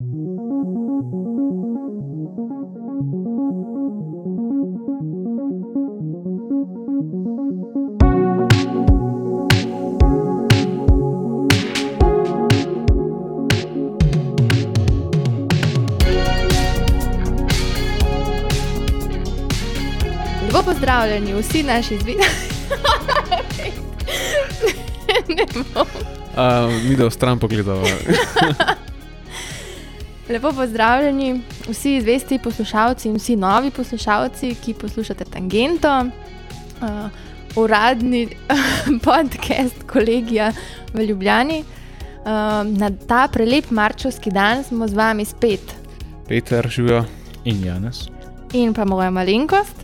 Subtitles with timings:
[0.00, 0.12] Lepo
[20.64, 22.14] pozdravljeni vsi naši zvidki.
[25.28, 25.86] ne bom.
[26.36, 27.82] Uh, mi da v stran pogledamo.
[30.30, 36.88] Lepo pozdravljeni vsi zvesti poslušalci in vsi novi poslušalci, ki poslušate Tangento, uh,
[37.56, 38.28] uradni
[39.06, 40.52] podcast kolegija
[40.92, 41.64] v Ljubljani.
[41.64, 42.26] Uh,
[42.78, 45.74] na ta prelep marčovski dan smo z vami spet
[46.28, 47.04] Peter, živijo.
[47.44, 48.08] In Janes.
[48.52, 49.74] in pa moja malenkost.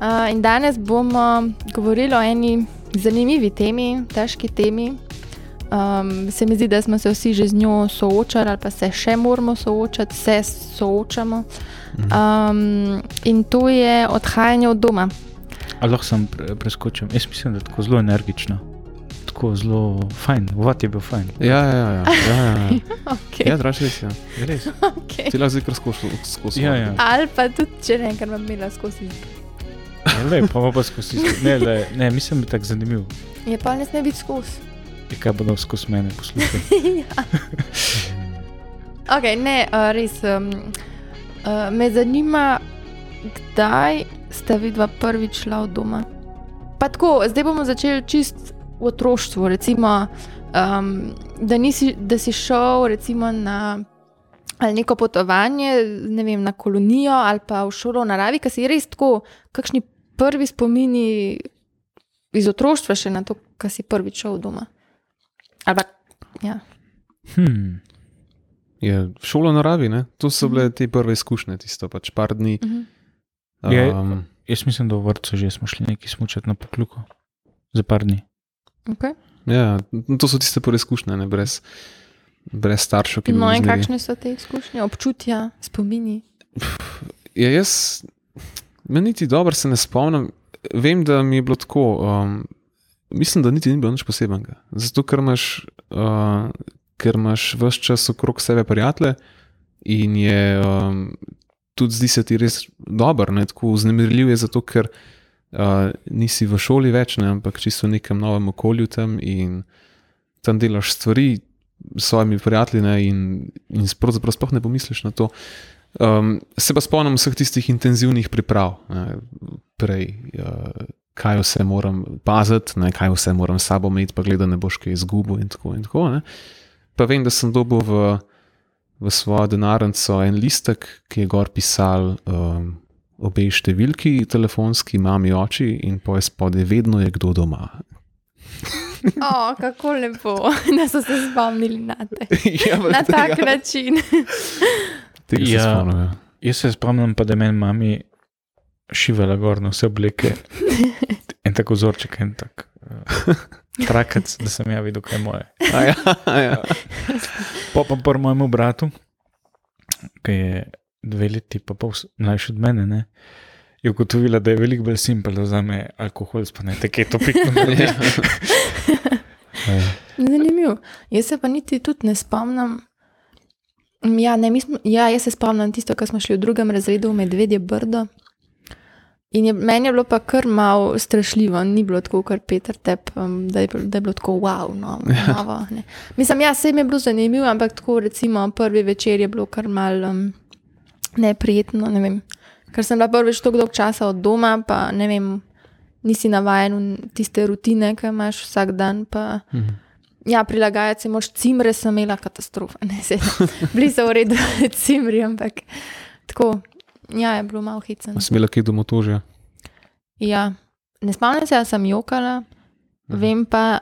[0.00, 1.42] Uh, in danes bomo
[1.74, 4.92] govorili o eni zanimivi temi, težki temi.
[5.70, 8.90] Um, se mi zdi, da smo se vsi že z njo soočali, ali pa se
[8.92, 11.44] še moramo soočati, se soočamo.
[11.98, 15.08] Um, in to je odhajanje od doma.
[15.80, 17.08] Ali lahko sem pre, preskočil?
[17.12, 18.58] Jaz mislim, da je tako zelo energično.
[19.26, 21.28] Tako zelo fajn, vod je bil fajn.
[21.40, 22.04] Ja, ja, ja.
[22.28, 22.70] ja, ja, ja.
[23.14, 23.48] Okay.
[23.48, 24.08] ja draž res je.
[24.40, 24.66] Je Res.
[24.80, 25.30] Okay.
[25.30, 26.62] Ti lahko zdaj skozi.
[26.62, 26.94] Ja, ja.
[26.98, 29.06] Ali pa tudi, če ne, ker vam imela skozi.
[29.06, 31.22] Je le, pa pa skozi.
[31.44, 33.06] Ne, le, ne, mislim, da je tako zanimiv.
[33.46, 34.69] Je pa ne sme biti skozi.
[35.10, 36.62] Je kaj bodo skozi mene poslušali.
[37.02, 37.24] ja.
[39.16, 40.22] okay, ne, res.
[40.22, 40.50] Um,
[41.44, 42.60] uh, me zanima,
[43.34, 46.04] kdaj ste vidva prvič šla od doma.
[46.78, 49.48] Pa tako, zdaj bomo začeli čist v otroštvu.
[49.48, 50.06] Recimo,
[50.54, 52.88] um, da, nisi, da si šel
[53.32, 53.78] na
[54.60, 58.86] neko potovanje, ne vem, na kolonijo ali pa v šolo v naravi, ki si res
[58.86, 59.22] tako,
[59.52, 59.80] kakšni
[60.16, 61.38] prvi spomini
[62.36, 64.66] iz otroštva še na to, kar si prvič šel doma.
[65.64, 65.82] Ali pa,
[66.42, 66.58] ja.
[67.34, 67.80] Hmm.
[68.80, 70.04] Je šolo naravi, ne?
[70.16, 72.58] to so bile te prve izkušnje, tisto pač par dni.
[72.64, 72.80] Mhm.
[73.66, 77.00] Je- Um, Jaz mislim, da v vrtu že smo šli neki smučati na pokluku.
[77.72, 78.22] Za par dni.
[78.86, 79.14] Okay.
[79.46, 79.78] ja,
[80.18, 81.26] to so tiste prve izkušnje, ne?
[81.26, 81.60] brez,
[82.46, 86.22] brez staršev, ki bi No, in kakšne so te izkušnje, občutja, spomini?
[87.34, 88.02] Ja, jaz,
[88.84, 90.32] meni niti dobro se ne spomnim.
[90.74, 91.84] Vem, da mi je bilo tako.
[91.96, 92.46] Um,
[93.10, 94.54] mislim, da niti ni bilo nič posebnega.
[94.72, 96.50] Zato, ker imaš, uh,
[97.00, 99.14] ker imaš vse čas okrog sebe prijatelje
[99.84, 101.16] in je um,
[101.74, 106.58] tudi zdi se ti res dober, ne tako vznemirljiv je, zato ker uh, nisi v
[106.60, 109.62] šoli več, ne, ampak čisto v nekem novem okolju tam in
[110.44, 111.40] tam delaš stvari
[111.96, 113.20] s svojimi prijatelji ne, in,
[113.72, 115.30] in pravzaprav sploh ne pomisliš na to.
[116.00, 119.18] Um, se pa spomnim vseh tistih intenzivnih priprav, ne,
[119.80, 120.84] prej, uh,
[121.14, 124.56] kaj vse moram paziti, ne, kaj vse moram s sabo imeti, pa gledaj, da ne
[124.56, 125.40] boš kaj izgubil.
[125.40, 126.20] In tako, in tako, ne.
[126.96, 128.18] pa vem, da sem dobil v,
[129.00, 132.76] v svojo denarnico en listek, ki je gor pisal um,
[133.18, 137.68] obe številki, telefonski, mami, oči in poj spodaj, vedno je kdo doma.
[139.00, 140.34] O, kako lepo,
[140.76, 142.26] da so se spomnili na te.
[142.60, 143.96] ja, Na tak tega- način.
[145.26, 145.62] Tega se Ja.
[145.64, 145.98] spomnim.
[145.98, 146.12] Ja.
[146.42, 148.00] Jaz se spomnim, pa da meni mami
[148.92, 150.34] šivala gor na vse obleke.
[151.44, 152.66] En tako vzorček, en tak.
[152.84, 153.34] Uh,
[153.88, 155.46] Trakec, da sem ja videl, kaj je moje.
[155.72, 155.94] A Ja,
[156.40, 156.58] ja.
[157.72, 158.90] Po pa po mojemu bratu,
[160.22, 160.64] ki je
[161.02, 163.04] dve leti pa pol mlajši od mene, ne,
[163.82, 167.52] je ugotovila, da je veliko bolj simpel, da vzame alkohol, pa ne te to pikno.
[170.16, 170.76] Zanimivo.
[171.10, 172.80] Jaz se pa niti tudi ne spomnim.
[174.18, 177.14] Ja, ne, smo, ja, jaz se spomnim tisto, kar smo šli v drugem razredu v
[177.14, 178.06] Medvedje Brdo.
[179.30, 183.10] In je, meni je bilo pa kar malo strašljivo, ni bilo tako, kot Peter Tep,
[183.16, 184.74] um, da, je, da je bilo tako wow.
[184.74, 185.00] No,
[185.36, 185.82] novo, ne.
[186.16, 189.68] Mislim, ja, se mi je bilo zanimivo, ampak tako recimo prvi večer je bilo kar
[189.68, 190.32] mal um,
[191.16, 191.86] neprijetno.
[191.86, 192.20] Ne vem.
[192.74, 195.42] Ker sem bila prvič tako dolgo časa od doma, pa ne vem,
[196.02, 199.04] nisi navajen v tiste rutine, ki imaš vsak dan.
[199.04, 199.68] Pa, Mhm.
[200.26, 202.78] Ja, prilagajati se moraš, cimre sem imela katastrofa.
[202.82, 203.16] Ne, se,
[203.74, 204.36] bili so v redu,
[204.82, 205.52] cimri, ampak
[206.26, 206.60] tako.
[207.12, 208.20] Ja, je bilo malo hecno.
[208.20, 209.20] Sem imela kaj domotožja.
[210.20, 210.52] Ja,
[211.00, 212.42] ne spomnim se, da sem jokala,
[213.08, 213.18] Mhm.
[213.18, 213.78] vem pa,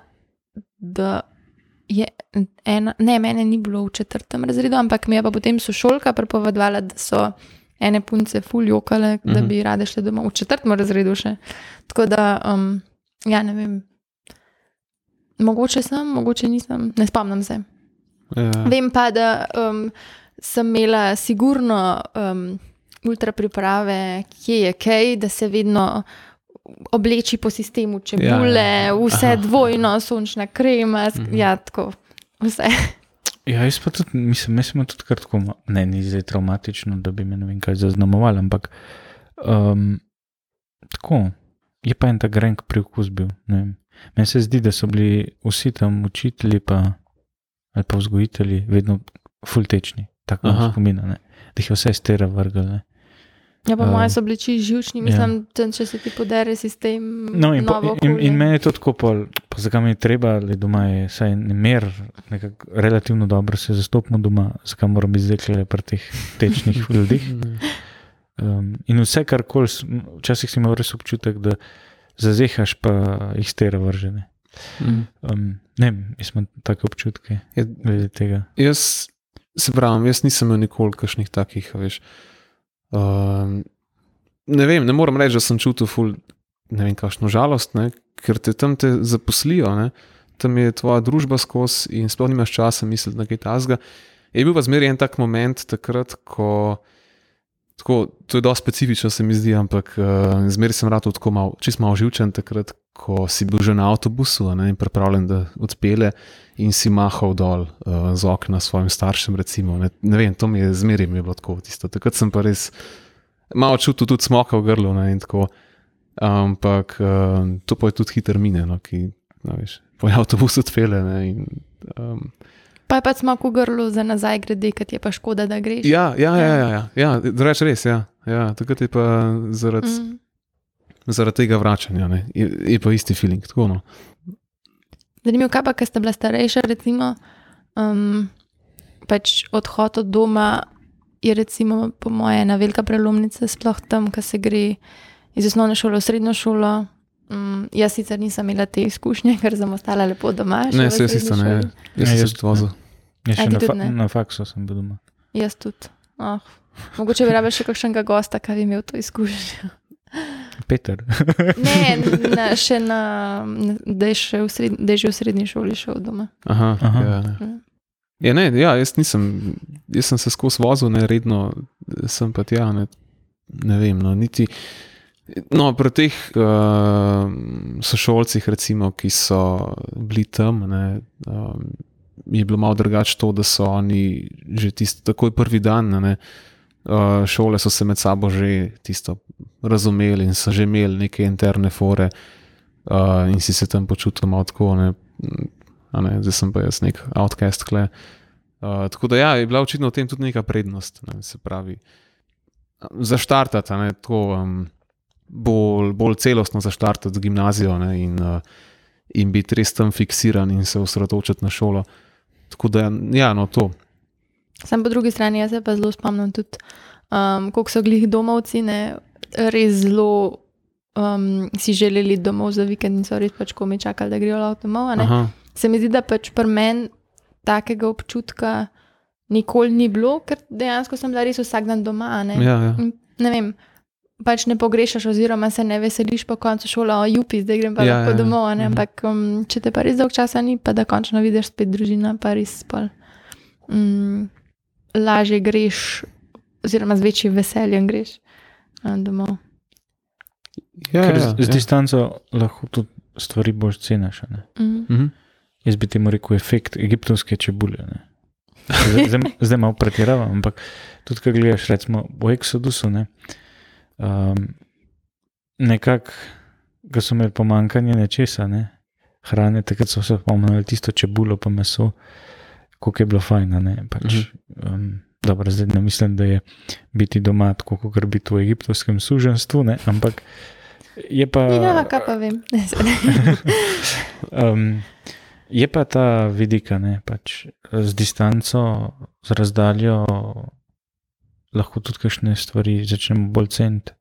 [0.78, 1.20] da
[1.88, 2.04] je
[2.64, 6.80] ena, ne, mene ni bilo v četrtem razredu, ampak mi je pa potem sošolka prepovedovala,
[6.82, 7.32] da so
[7.80, 9.48] ene punce ful jokale, da Mhm.
[9.48, 11.36] bi rade šle domov v četrtem razredu še.
[11.86, 12.80] Tako da, um,
[13.24, 13.82] ja, ne vem.
[15.38, 17.60] Mogoče sem, mogoče nisem, ne spomnim se.
[18.36, 18.50] Ja.
[18.64, 19.90] Vem pa, da um,
[20.38, 21.78] sem imela sigurno
[22.14, 22.58] um,
[23.04, 23.98] ultra priprave,
[24.36, 26.02] kje je kaj, da se vedno
[26.92, 28.94] obleči po sistemu čebule, Ja, ja.
[28.96, 29.36] vse Aha.
[29.38, 31.34] dvojno, sončna krema, Mhm.
[31.34, 31.92] ja, tako,
[32.40, 32.62] vse.
[33.46, 35.04] Ja, jaz pa tudi, mislim, jaz sem tudi
[35.34, 38.70] ma- ne, ni zdaj traumatično, da bi me ne vem kaj zaznamoval, ampak
[39.38, 40.00] um,
[40.90, 41.30] tako,
[41.82, 43.28] je pa en ta grenk priokus bil.
[43.46, 43.76] ne vem.
[44.16, 45.08] Meni se zdi, da so bili
[45.42, 46.92] vsi tam učitelji pa,
[47.74, 48.98] ali pa vzgojitelji vedno
[49.46, 50.70] fultečni, tako Aha.
[50.72, 51.16] spomina, ne.
[51.48, 52.78] da jih je vse stera vrgel.
[53.68, 55.66] Ja, pa Eh, moje so bili čisto živčni, mislim, ja.
[55.72, 57.26] če se ti podere sistem.
[57.34, 60.00] No, in, po, novo in, in meni je to tako, pol, pa zakaj mi je
[60.00, 61.86] treba, ali doma je saj en mer,
[62.30, 66.08] nekako relativno dobro se zastopimo doma, zakaj moram biti zdaj pri teh
[66.40, 67.28] tečnih ljudeh.
[68.38, 69.68] Um, in vse, kar koli,
[70.18, 71.58] včasih si imel res občutek, da
[72.18, 72.92] zazehaš, pa
[73.36, 74.28] jih stera vržene.
[74.80, 75.00] Mhm.
[75.22, 78.42] Um, ne, jaz imam take občutke Ja, glede tega.
[78.56, 79.08] Jaz
[79.58, 82.00] se pravim, jaz nisem imel nikoli kakšnih takih, veš.
[82.94, 83.62] Um,
[84.48, 86.14] ne vem, ne morem reči, da sem čutil ful,
[86.72, 87.90] ne vem, kakšno žalost, ne,
[88.22, 89.90] ker te tam te zaposlijo, ne,
[90.40, 93.78] tam je tvoja družba skozi in sploh nimaš časa misliti na kaj tasga.
[94.36, 96.78] Je bil pa zmeraj en tak moment takrat, ko.
[97.78, 101.52] Tako, to je dosti specifično, se mi zdi, ampak uh, zmeraj sem rad tako malo,
[101.62, 106.10] čist malo živčen, takrat, ko si bil že na avtobusu ne, in pripravljen, da odpele
[106.58, 109.38] in si mahal dol uh, z okna svojim staršem.
[109.38, 111.60] Recimo, ne, ne vem, to mi je zmeraj bilo tako.
[111.62, 111.86] Tisto.
[111.86, 112.68] Takrat sem pa res
[113.54, 114.90] malo čutil tudi smoka v grlu.
[114.98, 115.14] Ne,
[116.18, 119.14] ampak uh, to pa je tudi hiter mine, no, ki
[119.46, 120.98] no, veš, po avtobusu odpele.
[121.06, 121.46] Ne, in,
[121.94, 122.26] um,
[122.88, 125.60] Pa je pač smo v grlu za nazaj grede, ker ti je pa škoda, da
[125.60, 125.84] greš.
[125.84, 127.84] ja, ja, ja, ja, ja, ja reč res.
[127.84, 129.04] Ja, ja, takrat je pa
[129.52, 129.92] zaradi.
[129.92, 130.27] Mm.
[131.08, 133.44] Zaradi tega vračanja, ne, je, je pa isti feeling.
[133.46, 133.80] Tako, no.
[135.24, 137.14] Zanimivo, kaj pa, ker ste bila starejša, recimo,
[137.80, 138.28] um,
[139.08, 140.48] pač odhod od doma
[141.24, 144.62] je, recimo, po moje, ena velika prelomnica, sploh tam, ko se gre
[145.34, 146.72] iz osnovne šole v srednjo šolo.
[147.28, 150.66] Um, jaz sicer nisem imela te izkušnje, ker sem ostala lepo doma.
[150.72, 151.58] Ne, se jaz isto ne.
[151.96, 152.70] Jaz Ja, sem se tudi vozil.
[153.28, 153.90] Jaz še na, fa ne?
[153.96, 154.96] na faksu sem bil doma.
[155.36, 155.90] Jaz tudi.
[156.20, 156.40] Oh.
[156.96, 159.72] Mogoče bi rabila še kakšnega gosta, ki bi imel to izkušnjo.
[160.66, 161.04] Peter.
[161.56, 161.96] Ne,
[162.38, 163.00] na, še na,
[163.86, 166.28] da, je še sred, da je že v srednji šoli šel doma.
[166.44, 167.04] Aha, Aha.
[167.04, 167.34] Ja, ne.
[167.40, 167.56] Mm.
[168.18, 169.54] Ja, ne, ja, jaz nisem,
[169.94, 171.52] jaz sem se skozi vozil, ne redno,
[172.10, 172.88] sem pa tja, ne,
[173.62, 174.00] ne vem.
[174.02, 174.48] No, niti,
[175.54, 177.30] no, pri teh uh,
[177.86, 179.40] sošolcih, recimo, ki so
[179.94, 180.82] bili tam, ne,
[181.30, 181.70] um,
[182.26, 186.48] je bilo malo drugače to, da so oni že tisti, takoj prvi dan, ne, uh,
[187.26, 189.16] šole so se med sabo že tisto
[189.62, 192.08] razumeli in so že imeli neke interne fore
[192.90, 194.74] uh, in si se tam počutil malo tako.
[194.74, 194.92] Ne,
[195.92, 197.64] ne, zdaj sem pa jaz nek outcast.
[197.64, 197.88] Kle.
[198.60, 201.02] Uh, tako da ja, je bila očitno v tem tudi neka prednost.
[201.06, 201.78] Ne, se pravi,
[203.00, 204.66] zaštartati, ne, tako um,
[205.28, 208.40] bolj, bolj celostno zaštartati gimnazijo ne, in, uh,
[209.14, 211.84] in biti res tam fiksiran in se osredotočiti na šolo.
[212.48, 213.70] Tako da, ja, no, to.
[214.64, 216.58] Sam po drugi strani, jaz se pa zelo spomnim tudi,
[217.10, 218.96] um, koliko so glih domovci, ne,
[219.54, 220.38] res zelo
[220.98, 224.68] um, si želeli domov za vikend in so res pač komi čakali, da grejo avto
[224.68, 224.98] domov.
[225.54, 226.88] Se mi zdi, da pač pri meni
[227.46, 228.66] takega občutka
[229.28, 232.22] nikoli ni bilo, ker dejansko sem bila res vsak dan doma.
[232.24, 232.76] Ne, ja, ja.
[232.78, 233.50] In ne vem.
[234.26, 237.84] Pač ne pogrešaš, oziroma se ne veseliš po koncu šole, o jupi, zdaj grem pa
[237.86, 238.48] Ja, lahko ja, ja, domov.
[238.50, 238.72] Ne, mhm.
[238.72, 242.16] ampak um, če te pa res dolg časa ni, pa da končno vidiš spet družina,
[242.18, 242.88] pa res pol.
[243.68, 244.26] Um,
[244.94, 246.04] lažje greš,
[246.64, 248.18] oziroma z večjim veseljem greš
[248.84, 249.36] uh, domov.
[250.92, 251.54] ja, Ker ja, z, z ja.
[251.54, 254.22] distanco lahko tudi stvari bolj ceniš.
[254.22, 254.42] a ne.
[254.58, 254.84] Mm.
[254.90, 255.06] Mhm.
[255.64, 257.84] Jaz bi ti rekel efekt egiptovske čebulje.
[257.86, 258.08] ne.
[258.92, 260.60] Zdaj, zdaj, zdaj malo pretiravam, ampak
[261.04, 263.06] tudi, ko gledaš, recimo v Exodusu, ne,
[263.96, 264.36] um,
[265.58, 266.12] nekako,
[266.92, 268.66] ko so imeli pomankanje nečesa, ne,
[269.30, 271.92] hrane, takrat so se spomnili tisto čebulo, pa meso,
[272.78, 273.54] kako je bilo fajn.
[273.54, 274.30] a Ne, pač,
[274.62, 276.40] um, dobro, zdaj ne mislim, da je
[276.92, 280.22] biti doma tako, kot biti v egiptovskem suženstvu, ne, ampak
[281.10, 281.40] je pa.
[281.40, 282.42] Ja, kaj pa vem.
[282.52, 282.94] Ne, ne.
[284.32, 284.82] Um,
[285.50, 288.92] je pa ta vidika, ne, pač z distanco,
[289.24, 290.04] z razdaljo,
[291.54, 293.94] lahko tudi kakšne stvari začnemo bolj ceniti,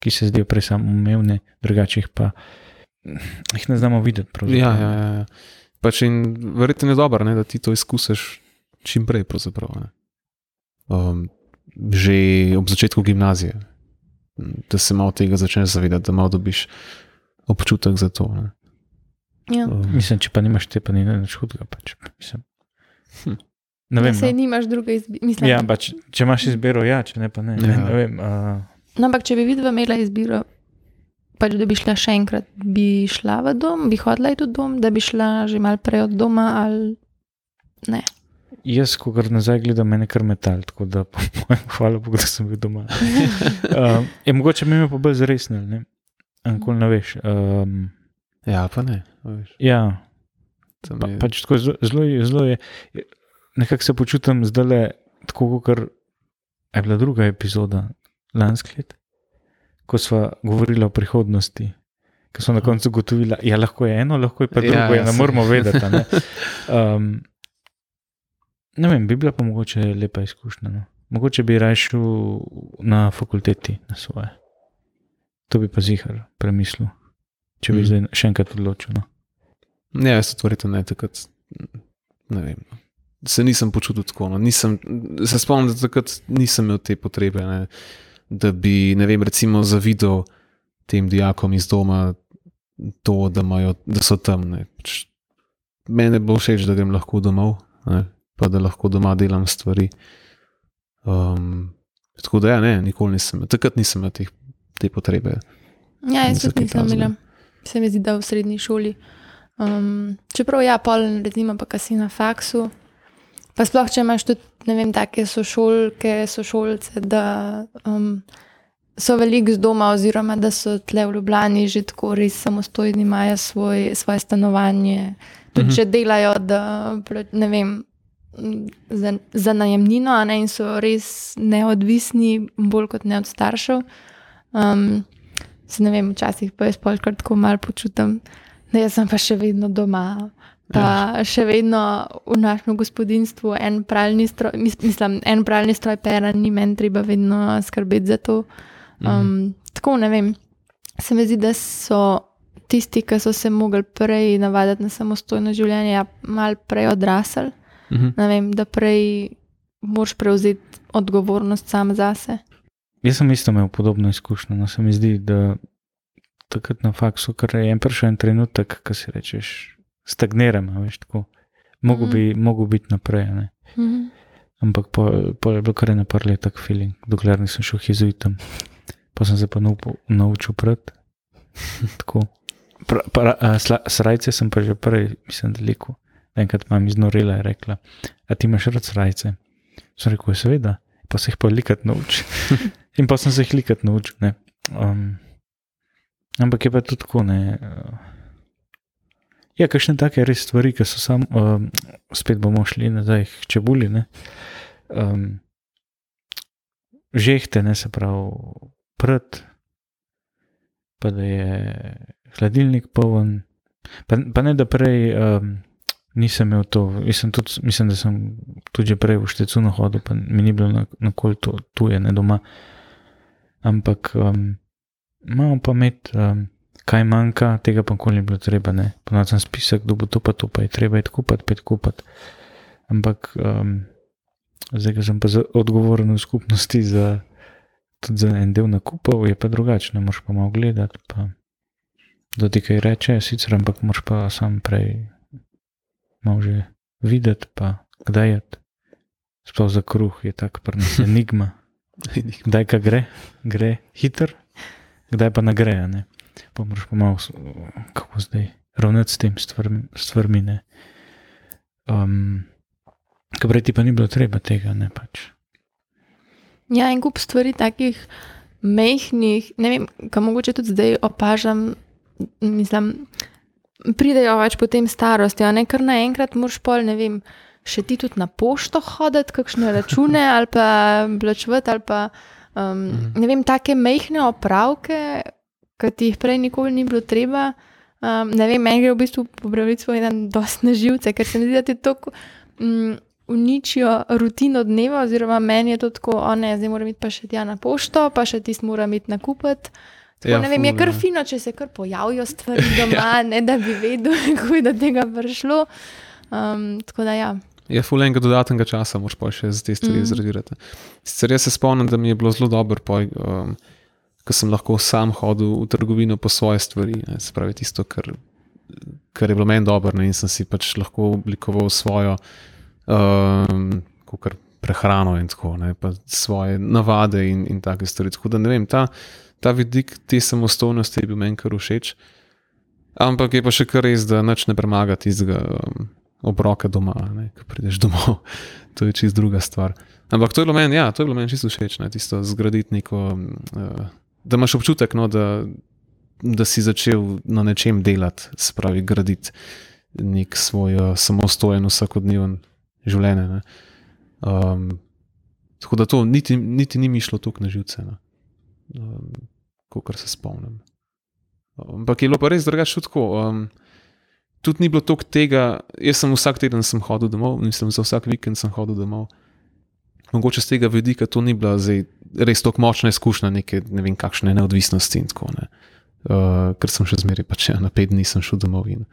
[0.00, 2.32] ki se zdijo prej samo umevne, drugače jih pa
[3.54, 4.30] jih ne znamo videti.
[4.32, 4.60] pravzaprav.
[4.60, 5.24] Ja, ja, ja, ja.
[5.80, 8.40] Pač in verjetno je dobro, ne, da ti to izkusiš
[8.82, 9.24] čim prej.
[9.76, 9.88] ne.
[10.88, 11.28] Um,
[11.92, 12.14] že
[12.58, 13.54] ob začetku gimnazije,
[14.70, 16.66] da se malo tega začneš zavedati, da malo dobiš
[17.46, 18.28] občutek za to.
[18.28, 18.50] Ne.
[19.56, 19.66] Ja.
[19.66, 21.64] Um, Mislim, če pa nimaš te, pa ni nič hudega.
[21.64, 22.42] Pač, mislim.
[23.24, 23.38] Hm.
[23.90, 24.14] Ne vem.
[24.14, 24.36] Sej No.
[24.36, 25.48] nimaš druge izbire.
[25.48, 27.56] Ja, pač, če imaš izbiro, ja, če ne, pa ne.
[27.56, 27.84] ne, Ja.
[27.84, 28.60] ne vem, uh,
[28.98, 30.42] No, ampak če bi videla imela izbiro,
[31.40, 34.78] pač da bi šla še enkrat, bi šla v dom, bi hodila iti v dom,
[34.78, 36.96] da bi šla že malo prej od doma ali
[37.88, 38.02] ne.
[38.62, 42.26] jaz, ko kar nazaj gledam, meni kar metal, tako da po mojem, hvala Bogu, da
[42.26, 42.84] sem bil doma.
[43.66, 45.78] Um, je mogoče me pa bolj zresnil, ne?
[46.44, 47.16] Ankoli ne veš.
[47.22, 47.88] Um,
[48.46, 49.02] Ja, pa ne.
[49.22, 49.80] veš, ja,
[50.82, 52.56] pa, je- pač tako zelo, zelo je, zelo je.
[53.56, 54.78] Nekako se počutim zdaj le
[55.26, 55.82] tako, kot
[56.70, 57.82] je bila druga epizoda
[58.32, 58.94] lansko let,
[59.90, 61.72] ko smo govorili o prihodnosti.
[62.36, 64.94] Ko smo na koncu ugotovili, da ja, lahko je eno, lahko je pa Ja, drugo,
[64.94, 65.86] ja, ja, ne moramo vedeti.
[65.90, 66.04] Ne?
[66.70, 67.22] Um,
[68.76, 70.70] ne vem, bi bila pa mogoče lepa izkušnja.
[70.70, 70.84] No?
[71.08, 72.04] Mogoče bi raje šel
[72.78, 74.28] na fakulteti na svoje.
[75.48, 76.86] To bi pa zihar premislil,
[77.60, 77.86] če bi mm.
[77.88, 78.94] zdaj še enkrat odločil.
[78.94, 79.02] No?
[79.98, 81.24] Ne, jaz otvorite ne, takrat.
[82.30, 82.62] Ne vem.
[82.70, 82.78] no.
[83.26, 84.30] Se nisem počutil tako.
[84.30, 84.38] No.
[84.38, 84.78] Nisem,
[85.26, 87.66] se spomnim, da takrat nisem imel te potrebe, ne,
[88.30, 90.22] da bi, ne vem, recimo zavidel
[90.86, 92.14] tem dijakom iz doma
[93.02, 94.48] to, da, imajo, da so tam.
[94.50, 94.64] Ne.
[94.78, 95.04] Pač
[95.90, 97.56] Mene bo všeč, da grem lahko domov,
[97.90, 98.04] ne,
[98.38, 99.88] pa da lahko doma delam stvari.
[101.02, 101.72] Um,
[102.22, 104.28] tako da, ja, ne, nikoli nisem, imel- takrat nisem imel teh,
[104.78, 105.40] te potrebe.
[106.06, 107.10] Ja, jaz tudi kaj nisem imela.
[107.66, 108.94] Se mi zdi, da v srednji šoli.
[109.58, 112.68] Um, čeprav ja, pol recimo pa kasi na faksu.
[113.56, 118.22] Pa sploh, če imaš tudi, ne vem, take sošolke, sošolce, da um,
[118.96, 123.36] so veliko z doma, oziroma da so tle v Ljubljani že tako res samostojni, imajo
[123.36, 125.14] svoj, svoje stanovanje,
[125.52, 125.76] tudi Mhm.
[125.76, 126.96] če delajo, da
[127.32, 127.84] ne vem.
[128.90, 133.82] Za, za najemnino, a ne, in so res neodvisni, bolj kot ne od staršev.
[134.52, 135.04] Um,
[135.66, 138.20] se ne vem, včasih pa jaz polkrat tako malo počutim,
[138.72, 140.30] da jaz sem pa še vedno doma.
[140.72, 140.80] Pa
[141.18, 141.24] ja.
[141.26, 146.50] še vedno v našem gospodinstvu en pralni stroj, mis, mislim, en pralni stroj pera, ni
[146.54, 148.44] meni treba vedno skrbeti za to.
[149.00, 149.52] Um, mm -hmm.
[149.72, 150.34] Tako ne vem.
[150.98, 152.20] Se mi zdi, da so
[152.68, 157.50] tisti, ki so se mogli prej navaditi na samostojno življenje, ja, malo prej odrasli.
[157.90, 158.08] Mhm.
[158.16, 159.28] Ne vem, da prej
[159.80, 162.38] moraš prevzeti odgovornost sam zase.
[163.02, 164.56] Jaz sem isto imel podobno izkušnjo.
[164.56, 165.56] No, se mi zdi, da
[166.48, 169.76] takrat na faksu, ker je en prišel en trenutek, ki si rečeš,
[170.06, 171.24] stagniram, veš tako.
[171.82, 172.12] Mogu Mhm.
[172.12, 173.26] bi, mogu biti naprej.
[173.26, 173.48] Ne?
[173.78, 174.08] Mhm.
[174.60, 178.36] Ampak po, po je bilo kar ena par let tak feeling, dokler nisem šel jezuitom.
[179.14, 180.78] Pa sem se pa naučil, naučil pred.
[181.98, 182.20] Tako.
[182.86, 185.94] Pra, pra, a, sla, srajce sem pa že prej, mislim, da liko.
[186.36, 187.76] Enkrat mam iznorila in rekla,
[188.28, 189.34] a ti imaš rad srajce?
[189.98, 190.76] Sem rekel, "Ja, seveda,
[191.08, 192.24] pa se jih pa likat nauči.
[192.98, 194.16] in pa sem se jih likat naučil.
[194.20, 194.34] ne.
[194.70, 195.18] Um,
[196.38, 197.58] ampak je pa tudi tako, ne.
[197.60, 197.98] Uh,
[199.60, 201.68] ja, kakšne take res stvari, ki so sam, um,
[202.16, 204.06] spet bomo šli nazaj k čebuli, ne.
[204.88, 205.40] Um,
[207.14, 208.30] žehte, ne se pravi,
[209.00, 209.42] prd,
[211.00, 211.94] pa da je
[212.38, 213.42] hladilnik poln.
[214.06, 215.56] Pa, pa ne da prej um,
[216.14, 218.18] nisem imel to, sem tudi, mislim, da sem
[218.72, 220.86] tudi prej v štecu hodil, pa mi ni bilo
[221.16, 222.40] kol to tuje, ne doma.
[223.62, 224.56] Ampak um,
[225.28, 226.48] imamo pa med, um,
[226.84, 228.72] kaj manjka, tega pa nikoli ni bilo treba.
[229.04, 232.02] Ponovno sem spisek, kdo bo to pa to, pa je treba je kupiti, pet kupiti.
[232.90, 233.84] Ampak um,
[234.72, 237.20] zdaj, ko sem pa odgovoren v skupnosti za,
[238.02, 240.98] za en del nakupov, je pa drugače, moraš pa malo gledati.
[241.06, 241.30] Pa,
[242.36, 245.06] da ti kaj reče, sicer, ampak moraš pa sam prej
[246.22, 246.68] malo že
[247.02, 248.40] videti, pa kdaj je.
[249.50, 251.56] Sploh za kruh je tako prnas enigma.
[252.44, 253.04] Kdaj ka gre,
[253.44, 254.34] gre hiter,
[255.10, 255.74] kdaj pa ne gre.
[255.88, 256.04] Ne?
[256.54, 257.30] Pa moraš pa malo, s-
[257.92, 259.82] kako zdaj, ravnati s tem stvarmi.
[259.96, 260.60] stvarmi ne.
[261.88, 262.44] um,
[263.40, 265.30] Ker prej ti pa ni bilo treba tega, ne pač.
[266.68, 267.96] Ja, en kup stvari takih
[268.62, 271.74] mehkih, ne vem, kam mogoče tudi zdaj opažam,
[272.40, 273.06] mislim,
[273.96, 277.22] pridejo več potem starosti, a ne kar naenkrat moraš pol, ne vem,
[277.64, 282.08] še ti tudi na pošto hoditi, kakšne račune ali pa plačevati ali pa,
[282.54, 285.22] um, ne vem, take mehke opravke,
[285.80, 287.52] ki ti jih prej nikoli ni bilo treba.
[288.00, 291.38] Um, ne vem, meni gre v bistvu po pravici en dost na živce, ker se
[291.38, 291.96] mi zdi, da ti to
[292.60, 292.96] um,
[293.28, 297.28] uničijo rutino dneva, oziroma meni je to tako, o ne, zdaj moram iti pa še
[297.28, 299.70] tja na pošto, pa še tisti moram iti nakupiti.
[300.20, 300.94] Tako, Ja, ja, ne vem, je kar ja.
[301.00, 305.06] fino, če se kar pojavijo stvari doma, ne da bi vedel, kako je do tega
[305.14, 305.62] prišlo.
[306.30, 307.30] Um, tako da ja.
[307.70, 310.08] Je ful enega dodatnega časa, moraš pa še za te stvari mm.
[310.10, 310.58] zredirati.
[311.06, 313.54] Sicer jaz se spomnim, da mi je bilo zelo dobro, poj, um,
[314.24, 316.98] ko sem lahko sam hodil v trgovino po svoje stvari.
[317.08, 318.12] Ne, se pravi, tisto, kar,
[319.12, 322.16] kar je bilo meni dobro, ne, in sem si pač lahko oblikoval svojo
[322.86, 323.80] um,
[324.60, 325.74] prehrano in tako, ne,
[326.06, 328.10] svoje navade in, in take stvari.
[328.10, 328.86] Tako da ne vem, ta,
[329.40, 331.94] ta vidik te samostojnosti je bil meni kar všeč.
[333.00, 335.40] Ampak je pa še kar res, da nič ne premaga tistega.
[335.40, 335.88] Um,
[336.22, 338.20] obroke doma, ne, ko prideš domov.
[338.76, 339.74] to je čist druga stvar.
[340.10, 342.74] Ampak to je bilo meni, ja, to je bilo meni čisto všeč, ne, tisto zgraditi
[342.74, 343.00] neko,
[343.56, 343.86] uh,
[344.24, 345.44] da imaš občutek, no, da,
[346.22, 349.32] da si začel na nečem delati, spravi graditi
[349.92, 352.38] nek svoj uh, samostojen vsakodneven
[352.86, 353.26] življenje.
[353.28, 353.40] Ne.
[354.20, 354.68] Um,
[355.60, 357.96] tako da to niti, niti ni mi šlo tako na živce, no.
[358.78, 359.28] um,
[359.68, 360.60] kot se spomnim.
[361.60, 363.06] Ampak je bilo pa res drugače tako.
[363.20, 363.48] Um,
[364.40, 368.08] tudi ni bilo toliko tega, jaz sem vsak teden sem hodil domov, mislim, za vsak
[368.08, 369.10] vikend sem hodil domov.
[370.12, 371.84] Mogoče z tega vidika to ni bila zdaj
[372.18, 375.50] res tako močna izkušnja, neke ne vem, kakšne neodvisnosti in tako naprej.
[376.00, 378.86] Uh, ker sem še zmeraj, pač ja, na pet dni šel domov in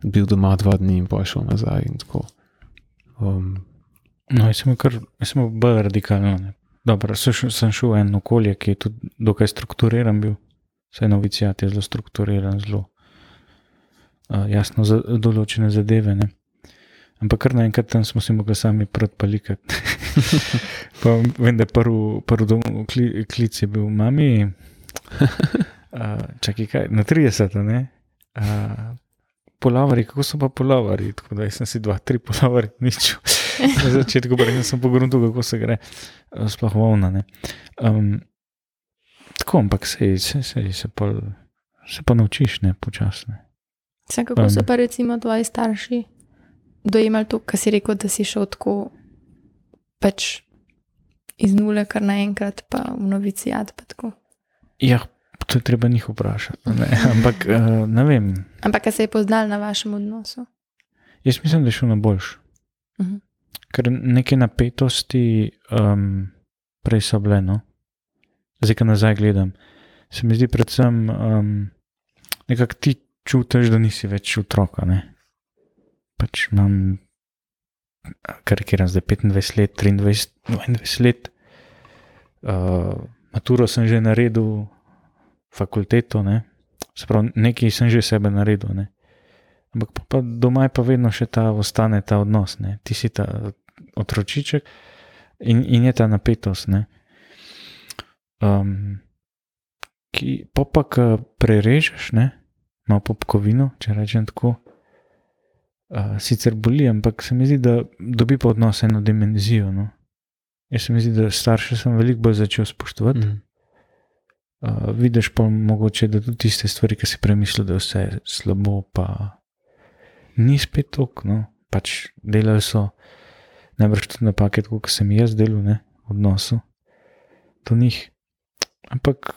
[0.00, 1.84] bil doma dva dni in pa šel nazaj.
[3.20, 3.58] Um,
[4.32, 6.54] no, jaz sem kar, jaz sem bolj radikalen.
[6.88, 10.38] Dobro, sem sem šel v eno okolje, ki je tudi dokaj strukturiran bil,
[10.96, 12.86] vse novicijat je zelo strukturiran, zelo
[14.32, 16.16] uh, jasno za določene zadeve.
[16.16, 16.30] Ne.
[17.20, 19.76] Ampak kar naenkrat tam smo si mogli sami predpalikati.
[21.38, 22.46] vem, da je prvi prv
[22.92, 27.86] kli, klic je bil mami, uh, čakaj, kaj, na 30, ne.
[28.36, 28.96] Uh,
[29.60, 33.16] Polavari, kako so pa polavari, tako da sem si dva, tri polavari, nič.
[33.60, 35.76] Na začetku pa sem pogledal, kako se gre,
[36.48, 37.24] sploh volna.
[37.76, 38.22] Um,
[39.38, 41.12] tako, ampak se, se, se, se, pa,
[41.84, 43.44] se pa naučiš, ne počasne.
[44.08, 46.04] Vse, kako um, so pa recimo tvoji starši
[46.84, 48.90] dojemali to, kar si rekel, da si šel tako
[50.00, 50.42] pač
[51.40, 53.72] iz nule, kar naenkrat, pa v novicijat.
[54.80, 55.00] Ja,
[55.46, 56.74] to je treba njih vprašati.
[56.76, 56.88] Ne?
[57.14, 58.30] Ampak uh, ne vem.
[58.66, 60.46] Ampak se je poznal na vašem odnosu?
[61.24, 62.38] Jaz mislim, da je šel na boljš.
[62.98, 63.14] Uh mhm.
[63.14, 63.20] -huh.
[63.72, 66.28] Ker neke napetosti um,
[66.82, 67.60] prej so bile, no?
[68.60, 69.52] zdaj, ko nazaj gledam,
[70.10, 71.70] se mi zdi predvsem um,
[72.48, 74.84] nekako ti čutiš, da nisi več otroka.
[74.86, 75.00] Ne?
[76.16, 76.98] Pač imam,
[78.44, 81.30] karikiram zdaj 25 let, 23, 22 let,
[82.42, 82.94] uh,
[83.32, 84.66] maturo sem že naredil,
[85.50, 86.42] fakulteto, ne?
[86.94, 88.70] Sprav, nekaj sem že sebe naredil.
[88.74, 88.86] Ne?
[89.74, 92.78] Ampak pa, pa doma je pa vedno še ta ostane ta odnos, ne?
[92.84, 93.54] ti si ta
[93.96, 94.66] otročiček
[95.46, 96.68] in, in je ta napetost.
[98.40, 99.00] Um,
[100.10, 102.12] ki pa pa, ki prerežeš,
[102.90, 104.58] malo popkovino, če rečem tako.
[105.90, 109.72] Uh, sicer boli, ampak se mi zdi, da dobi pa odnos eno dimenzijo.
[109.74, 109.88] No?
[110.70, 113.26] Jaz se mi zdi, da starše sem veliko bolj začel spoštovati.
[113.26, 113.40] Mm.
[114.60, 118.82] Uh, vidiš pa mogoče, da tudi tiste stvari, ki si premislil, da je vse slabo,
[118.94, 119.06] pa
[120.36, 121.24] ni spet tok.
[121.26, 121.42] No?
[121.70, 122.88] Pač delali so
[123.82, 125.80] najbrž tudi napake, kot sem jaz delal ne?
[126.06, 126.60] v odnosu
[127.66, 127.98] do njih.
[128.90, 129.34] Ampak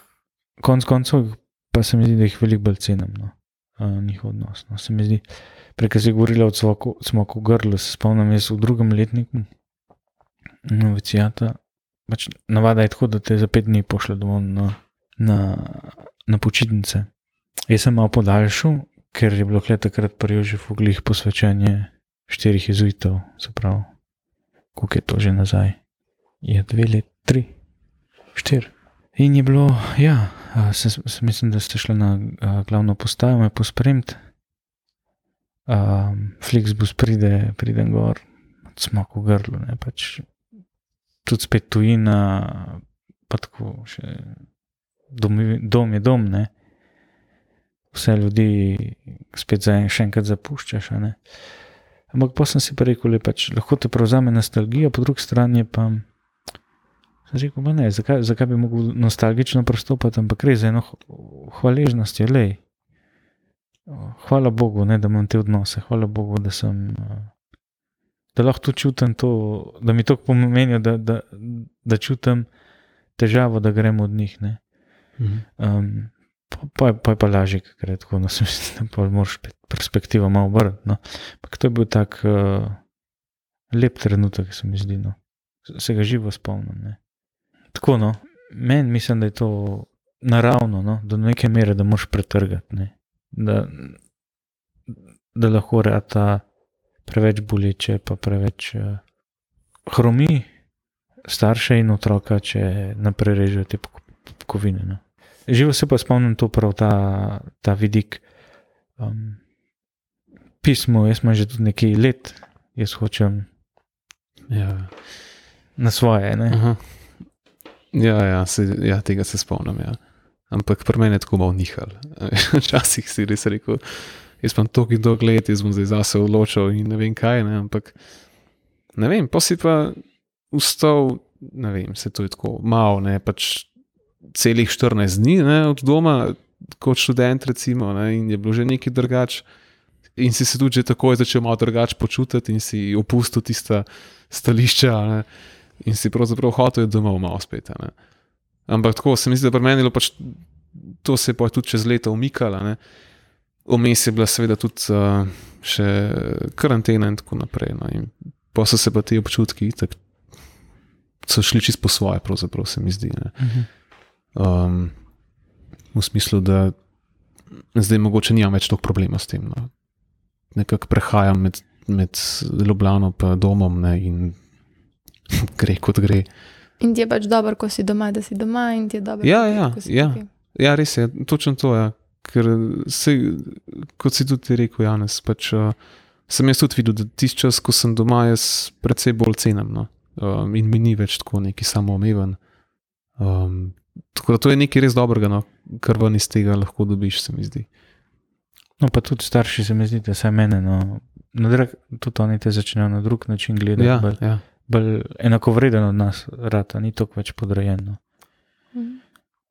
[0.61, 1.33] konec koncev
[1.73, 3.09] pa se mi zdi, da jih veliko bolj cenim.
[3.17, 3.33] No?
[3.79, 4.65] Njihov odnos.
[4.69, 5.19] No, se mi zdi,
[5.75, 6.55] prej si govorila od
[7.01, 9.43] smoku grlu, se spomnim, jaz v drugem letniku,
[10.63, 11.53] novicijata,
[12.09, 14.73] pač navada je tako, da te za pet dni pošle domov na,
[15.17, 15.57] na,
[16.27, 17.05] na počitnice.
[17.67, 18.79] Jaz sem malo podaljšal,
[19.13, 21.85] ker je bilo takrat prvi že v uglih posvečanje
[22.27, 23.83] štirih jezuitov, se pravi,
[24.73, 25.73] koliko je to že nazaj.
[26.41, 27.43] Je dve leti, tri,
[28.35, 28.67] štiri.
[29.17, 30.33] In je bilo, ja,
[30.73, 32.19] se, se mislim, da ste šli na
[32.67, 34.15] glavno postajo, me pospremiti.
[36.43, 38.19] Flixbus pride, pride gor,
[38.75, 40.19] smo v grlu, ne pač.
[41.23, 42.17] Tudi spet tujina,
[43.31, 44.17] pa tako še
[45.09, 46.47] dom, dom je dom, ne.
[47.93, 48.47] Vse ljudi
[49.37, 50.91] spet za en, še enkrat zapuščaš.
[52.13, 55.63] Ampak pa sem si pa rekel, da pač, lahko te prevzame nostalgija, po drugi strani
[55.63, 55.93] pa.
[57.33, 60.83] Rekel, ne, zakaj, zakaj bi mogel nostalgično pristopiti, ampak res za eno
[61.59, 62.45] hvaležnost je le.
[64.27, 66.93] Hvala Bogu, ne, da imam te odnose, hvala Bogu, da, sem,
[68.35, 69.31] da lahko čutim to,
[69.81, 71.19] da mi to pomeni, da, da,
[71.83, 72.45] da čutim
[73.17, 74.37] težavo, da grem od njih.
[75.57, 76.09] Um,
[76.77, 80.81] pa, pa je pa lažje, ker je tako, no, da pa moraš perspektivo malo obrniti.
[80.85, 80.97] No.
[81.41, 82.69] To je bil tak uh,
[83.73, 84.97] lep trenutek, se mi zdi.
[84.97, 85.13] No.
[85.77, 86.77] Se ga živo spomnim.
[86.83, 86.97] Ne.
[87.73, 88.13] Tako, no,
[88.51, 89.49] meni mislim, da je to
[90.21, 92.75] naravno, no, do neke mere, da moš pretrgati.
[92.75, 92.97] Ne,
[93.31, 93.67] da,
[95.35, 96.39] da lahko rata
[97.05, 98.97] preveč boleče, pa preveč uh,
[99.95, 100.43] hromi
[101.27, 104.83] starše in otroka, če naprej režejo te pokovine.
[104.87, 104.97] No.
[105.47, 106.91] Živo se pa spomnim to prav ta,
[107.61, 108.21] ta vidik.
[108.97, 109.35] Um,
[110.63, 112.33] pismo, jaz imam že tudi nekaj let,
[112.79, 113.43] jaz hočem
[114.49, 114.87] ja.
[115.75, 116.35] na svoje.
[117.93, 119.77] Ja, ja, se, ja, tega se spomnim.
[119.79, 119.93] Ja.
[120.53, 121.93] Ampak pri meni je tako malo nihal.
[122.57, 123.79] Včasih si res rekel,
[124.41, 127.45] jaz pa to, ki dolgo let, jaz bom zdaj zase odločil in ne vem kaj.
[127.47, 127.93] Ne, ampak
[128.97, 129.93] ne vem, si pa
[130.53, 133.65] ustal, ne vem, se to je tako malo, ne pač
[134.37, 136.33] celih 14 dni ne, od doma,
[136.79, 139.43] kot študent, recimo, ne, in je bilo že nekaj drugače.
[140.21, 143.83] In si se tudi takoj začel malo drugače počutiti, in si opustil tista
[144.29, 145.23] stališča, ne,
[145.85, 147.69] in si pravzaprav hotel domov malo spet.
[147.79, 147.91] Ne.
[148.67, 150.11] Ampak tako se mi zdi, da pri meni je pač
[151.01, 152.59] to se je pa tudi čez leta umikalo.
[152.59, 152.75] Ne.
[153.65, 155.27] Vmes je bila seveda tudi uh,
[155.63, 155.87] še
[156.59, 157.75] karantena in tako naprej.
[157.79, 157.89] No.
[157.91, 158.09] In
[158.53, 159.99] pa so se pa ti občutki, tako
[161.27, 163.11] so šli čisto po svoje, pravzaprav se mi zdi.
[164.35, 164.91] Um,
[165.95, 166.71] v smislu, da
[167.75, 169.45] zdaj mogoče nimam več toliko problemov s tem.
[169.47, 169.69] No.
[170.59, 172.19] Nekako prehajam med, med
[172.67, 174.33] Ljubljano in domom ne, in
[175.61, 176.23] gre kot gre.
[176.83, 179.27] In ti je pač dobro, ko si doma, da si doma, in ti je dobro.
[179.27, 180.07] Ja, tudi, ja, ko si ja.
[180.11, 180.29] tukaj.
[180.61, 181.83] Ja, res je, točno to je.
[181.83, 181.91] Ja.
[182.23, 182.47] Ker
[182.87, 183.11] se,
[183.99, 185.73] kot si tudi rekel, Janes, pač, uh,
[186.31, 188.45] sem jaz tudi videl, da tisti čas, ko sem doma, jaz
[188.83, 189.73] predvsej bolj cenim.
[189.75, 189.89] No?
[190.15, 192.37] Um, in mi ni več tako neki samoomeven.
[193.19, 193.73] Um,
[194.15, 195.43] tako da to je nekaj res dobrega, no?
[195.83, 197.65] kar ven iz tega lahko dobiš, se mi zdi.
[198.81, 200.79] No, pa tudi starši se mi zdi, da se mene, no,
[201.39, 203.87] na drug, tudi oni te začnejo na drug način gledati.
[203.87, 204.37] Ja, bolj, ja.
[204.67, 207.79] Bolj enakovreden od nas, rata, ni tako več podrejen.
[207.85, 207.95] No.
[208.73, 208.97] Mhm.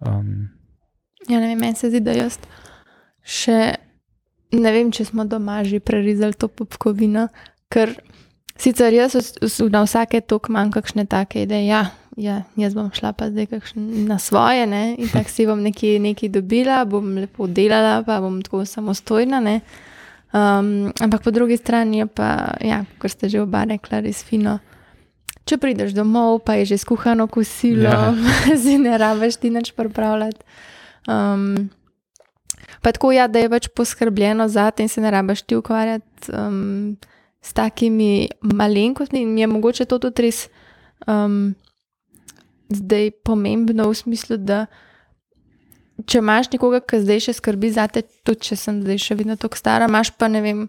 [0.03, 0.51] Um,
[1.29, 2.39] Ja, ne vem, meni se zdi, da jaz
[3.23, 3.77] še
[4.53, 7.29] ne vem, če smo doma že prerezali to popkovino,
[7.73, 7.95] ker
[8.59, 9.17] sicer jaz
[9.73, 11.69] na vsake tok imam kakšne take ideje.
[11.71, 11.85] Ja,
[12.21, 13.63] ja, jaz bom šla pa zdaj
[14.09, 14.83] na svoje, ne?
[14.99, 19.41] in tako si bom nekaj, nekaj dobila, bom lepo delala, pa bom tako samostojna.
[19.41, 19.61] Ne?
[20.33, 24.59] Um, ampak po drugi strani je pa, ja, kot ste že oba rekla, res fino.
[25.53, 28.17] Če prideš domov, pa je že skuhano kosilo, Ja.
[28.63, 30.41] si ne rabiš ti nič pripravljati.
[31.05, 31.69] Um,
[32.81, 36.33] pa tako, ja, da je več poskrbljeno za te in se ne rabiš ti ukvarjati
[36.33, 36.97] um,
[37.45, 39.21] s takimi malenkostmi.
[39.21, 40.47] In je mogoče to tudi res
[41.05, 41.53] um,
[42.73, 44.65] zdaj pomembno v smislu, da
[46.09, 49.37] če imaš nekoga, ki zdaj še skrbi za te, tudi če sem zdaj še vedno
[49.37, 50.67] tako stara, imaš pa ne vem.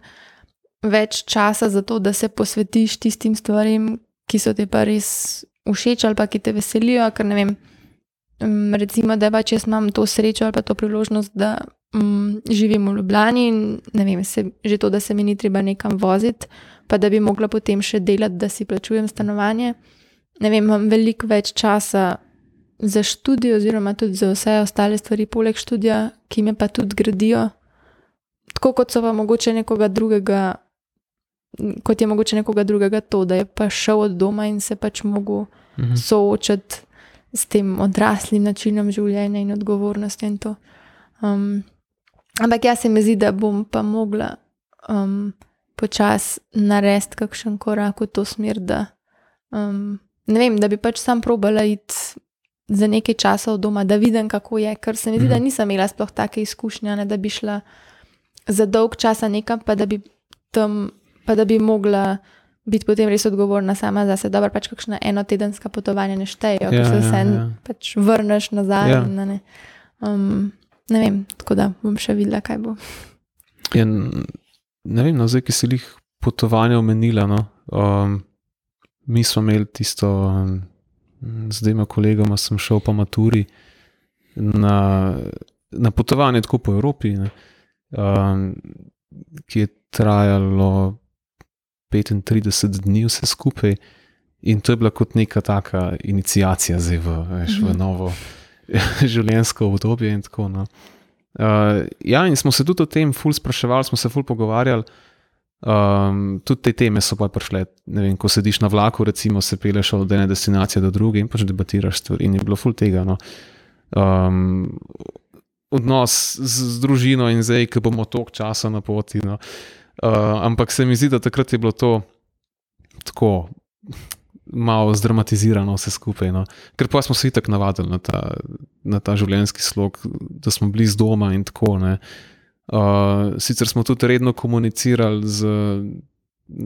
[0.84, 6.06] Več časa za to, da se posvetiš tistim stvarem, ki so ti pa res všeč
[6.06, 7.10] ali pa ki te veselijo.
[7.16, 7.56] Ker ne vem,
[8.44, 11.58] um, recimo, da pač jaz imam to srečo ali pa to priložnost, da
[11.94, 15.62] um, živim v Ljubljani in ne vem, se, že to, da se mi ni treba
[15.62, 16.48] nekam voziti,
[16.88, 19.74] pa da bi mogla potem še delati, da si plačujem stanovanje.
[20.42, 22.18] Ne vem, imam veliko več časa
[22.84, 27.50] za študij, oziroma tudi za vse ostale stvari, poleg študija, ki me pa tudi gradijo.
[28.54, 30.56] Tako kot so pa mogoče nekoga drugega,
[31.84, 35.04] kot je mogoče nekoga drugega to, da je pa šel od doma in se pač
[35.04, 35.46] mogel
[35.78, 35.96] Mhm.
[35.98, 36.76] soočati
[37.34, 40.28] s tem odraslim načinom življenja in odgovornostjo.
[40.28, 40.56] In to.
[41.22, 41.64] um,
[42.40, 44.36] ampak jaz se mi zdi, da bom pa mogla
[44.90, 45.34] um,
[45.76, 48.86] počasi narediti kakšen korak v to smer, da,
[49.52, 51.96] um, ne vem, da bi pač sam probala iti
[52.68, 54.76] za nekaj časa od doma, da vidim, kako je.
[54.76, 55.44] Ker se mi zdi, da Mhm.
[55.44, 57.62] nisem imela sploh take izkušnje, ne, da bi šla
[58.48, 60.02] za dolg časa nekam, pa da bi
[60.52, 60.92] tam,
[61.26, 62.18] pa da bi mogla
[62.66, 64.32] biti potem res odgovorna sama za sebe.
[64.32, 67.48] Dobro, pač kakšna enotedenska potovanja ne štejejo, ker Ja, se ja, vse ja.
[67.64, 68.92] pač vrneš nazaj.
[68.92, 69.02] Ja.
[69.04, 69.40] in Ne,
[70.02, 70.52] um,
[70.90, 72.76] ne vem, tako da bom še videla, kaj bo.
[73.74, 74.24] Ja, n-
[74.86, 75.86] ne vem, no, zdaj, ki si jih
[76.20, 77.28] potovanja omenila.
[77.28, 78.20] No, um,
[79.06, 80.62] mi smo imeli tisto, um,
[81.50, 83.46] z dvema kolegama sem šel po maturi
[84.36, 85.16] na,
[85.72, 87.30] na potovanje tako po Evropi, ne,
[87.92, 88.54] um,
[89.46, 90.98] ki je trajalo
[91.94, 93.78] 35 dni, vse skupaj.
[94.44, 97.78] In to je bila kot neka taka inicijacija zdaj v, veš, v Mhm.
[97.80, 98.12] novo
[99.14, 100.12] življenjsko obdobje.
[100.12, 100.66] in Tako, no.
[101.40, 104.84] Uh, ja, in smo se tudi o tem ful spraševali, smo se ful pogovarjali.
[105.64, 107.66] Um, tudi te teme so pa prišle.
[107.88, 111.46] Vem, ko sediš na vlaku, recimo, se peleš od ene destinacije do druge in pač
[111.48, 112.26] debatiraš stvari.
[112.26, 113.06] In je bilo ful tega.
[113.08, 113.18] No.
[113.96, 114.78] Um,
[115.72, 119.24] odnos z, z družino in zdaj, ki bomo toliko časa na poti.
[119.24, 119.40] No.
[119.40, 122.02] Uh, ampak se mi zdi, da takrat je bilo to
[123.04, 123.50] tako
[124.46, 126.32] malo zdramatizirano, vse skupaj.
[126.32, 126.46] No.
[126.76, 128.22] Ker pa smo se itak navadili na ta,
[128.84, 131.78] na ta življenjski slog, da smo bili z doma in tako.
[131.82, 131.98] Ne.
[132.68, 135.48] Uh, sicer smo tudi redno komunicirali z,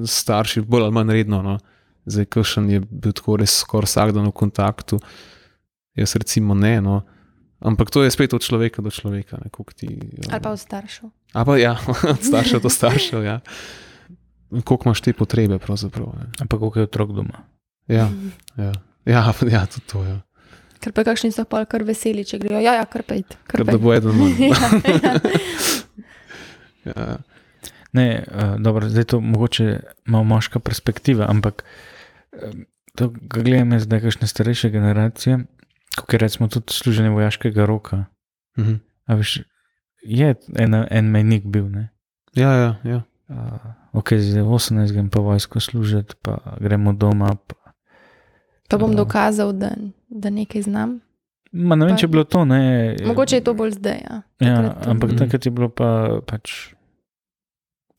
[0.06, 1.42] starši, bolj ali manj redno.
[1.46, 1.58] No.
[2.08, 5.00] Zdaj, kakšen je bil tako res skoraj vsak dan v kontaktu,
[5.98, 6.78] jaz recimo ne.
[6.82, 7.02] No.
[7.60, 9.42] Ampak to je spet od človeka do človeka.
[9.42, 11.10] Ne, koliko ti, um, Ali pa od staršev.
[11.34, 11.78] A pa ja,
[12.16, 13.24] od staršev do staršev.
[13.24, 13.40] Ja.
[14.64, 15.60] Koliko imaš te potrebe,
[16.40, 17.50] ampak kako je otrok doma.
[17.88, 18.10] Ja,
[18.58, 18.74] ja.
[19.08, 20.10] Ja, ja, tudi to je.
[20.10, 20.22] Ja.
[20.78, 23.40] Ker pa kakšni so pa kar veseli, če grejo, ja, ja kar pejte.
[23.50, 24.38] Ker da bo eden manj.
[24.38, 24.60] ja,
[24.94, 25.14] ja.
[26.94, 27.18] ja.
[27.98, 31.64] Ne, uh, dobro, zdaj to mogoče malo moška perspektiva, ampak
[32.36, 32.52] eh,
[33.00, 35.40] to, ko gledam jaz zdaj kakšne starejše generacije,
[35.98, 38.06] kot je recimo tudi služenje vojaškega roka.
[38.54, 38.74] Mhm.
[39.06, 39.42] A veš,
[40.02, 41.90] je en, en mejnik bil, ne?
[42.34, 43.00] Ja, ja, ja.
[43.28, 43.60] Uh,
[43.94, 47.36] ok, zdaj 18 grem pa vojsko služiti, pa gremo doma.
[47.38, 47.56] Pa,
[48.68, 48.98] Pa bom Ja.
[48.98, 49.72] dokazal, da,
[50.10, 51.00] da nekaj znam.
[51.54, 52.96] ma, ne vem, Pa- če je bilo to, ne.
[53.02, 54.00] Mogoče je to bolj zdaj.
[54.02, 54.22] Ja.
[54.40, 55.18] Ja, ampak Mhm.
[55.18, 55.88] takrat je bilo pa
[56.22, 56.74] pač.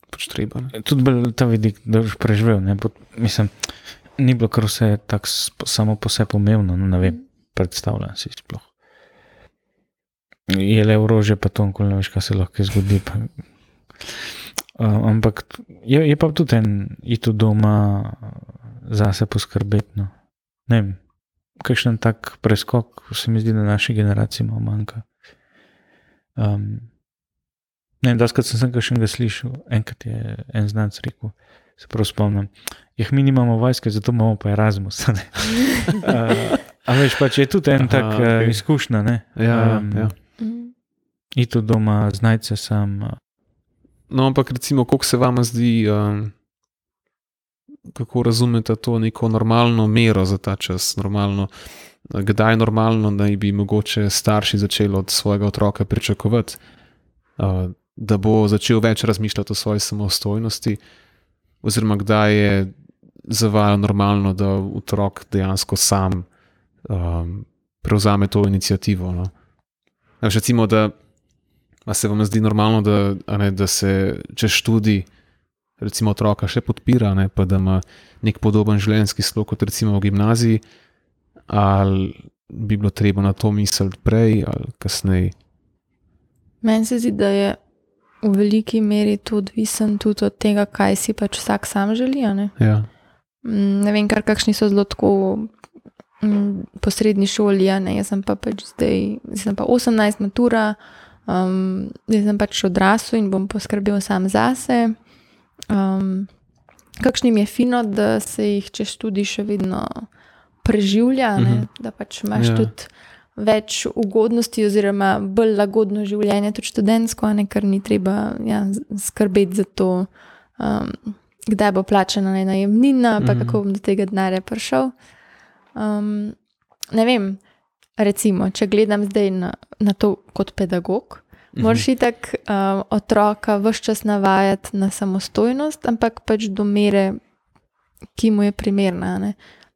[0.08, 0.60] Pač treba.
[0.62, 0.80] Ne?
[0.80, 2.60] Tudi bolj ta vidik, da boš preživel.
[2.60, 2.76] Ne?
[2.76, 3.48] Pot, mislim,
[4.18, 5.28] ni bilo kar vse tako
[5.66, 7.18] samo po sebi pomembno, no, ne vem,
[7.58, 8.62] predstavljam si sploh.
[10.48, 13.02] Je le orožje, pa to, ko ne veš, kaj se lahko zgodi.
[13.04, 13.18] Pa.
[14.78, 15.42] Uh, ampak
[15.84, 16.70] je, je pa tudi en,
[17.02, 17.74] iti doma
[18.88, 19.98] zase poskrbeti.
[20.00, 20.08] No.
[20.72, 20.94] Ne vem,
[21.64, 25.02] kakšen tak preskok, se mi zdi, da naši generaciji malo manjka.
[26.38, 26.78] Um,
[28.00, 31.34] ne vem, daskrat sem sem še nekaj slišal, enkrat je en znanc rekel,
[31.76, 32.48] se prav spomnim.
[32.98, 35.02] Jih mi nimamo vojske, zato imamo pa Erasmus.
[35.10, 36.56] uh,
[36.88, 38.42] a veš, pač je tudi en Aha, tak okay.
[38.42, 39.02] uh, izkušnja.
[39.04, 39.16] Ne?
[39.36, 40.08] Ja, Em, ja.
[40.40, 40.64] Mhm.
[41.36, 43.02] Iti doma, znajti se sam.
[43.02, 43.16] Uh,
[44.08, 46.32] No, ampak recimo, koliko se vam zdi, um,
[47.92, 51.46] kako razumete to neko normalno mero za ta čas, normalno,
[52.08, 56.56] kdaj je normalno, da bi mogoče starši začeli od svojega otroka pričakovati,
[57.38, 60.76] uh, da bo začel več razmišljati o svoji samostojnosti,
[61.62, 62.72] oziroma kdaj je
[63.24, 66.24] za vaju normalno, da otrok dejansko sam
[66.88, 67.44] um,
[67.82, 69.12] prevzame to inicijativo.
[69.12, 69.28] No?
[70.20, 70.90] Veš, Recimo, da
[71.92, 75.02] se vam zdi normalno, da, ne, da se čez študij,
[75.80, 77.78] recimo, otroka še podpira, ne, pa da ima
[78.22, 80.60] nek podoben življenjski slog kot recimo v gimnaziji,
[81.46, 82.12] ali
[82.48, 85.32] bi bilo treba na to misliti prej ali kasneje?
[86.60, 87.50] Meni se zdi, da je
[88.22, 92.26] v veliki meri to odvisen tudi od tega, kaj si pač vsak sam želi.
[92.34, 92.48] Ne?
[92.58, 92.82] Ja.
[93.46, 95.46] Mm, ne vem, kar kakšni so zelo tako
[96.80, 97.70] po srednji šoli.
[97.70, 97.96] a ne.
[97.96, 100.74] Jaz sem pa pač zdaj, zdaj sem pa 18, matura,
[101.26, 104.94] um, zdaj sem pač odrasel in bom poskrbel sam zase.
[105.68, 106.26] Um,
[107.00, 109.86] kakšnim je fino, da se jih čez študij še vedno
[110.62, 111.52] preživlja, mm Mhm.
[111.52, 111.66] -hmm.
[111.80, 112.50] da pač imaš Ja.
[112.50, 112.56] ja.
[112.56, 112.82] tudi
[113.36, 118.66] več ugodnosti, oziroma bolj lagodno življenje, tudi študentsko, ne, ker ni treba ja,
[118.98, 120.06] skrbeti za to,
[120.58, 120.90] um,
[121.46, 123.38] kdaj bo plačana ne, najemnina, pa Mhm.
[123.40, 124.90] kako bom do tega denarja prišel.
[125.78, 126.34] Um,
[126.92, 127.28] ne vem,
[127.96, 131.20] recimo, če gledam zdaj na, na to kot pedagog.
[131.54, 131.62] Mhm.
[131.64, 137.12] Moraš itak um, otroka vse čas navajati na samostojnost, ampak pač do mere,
[138.14, 139.18] ki mu je primerna.
[139.18, 139.32] ne.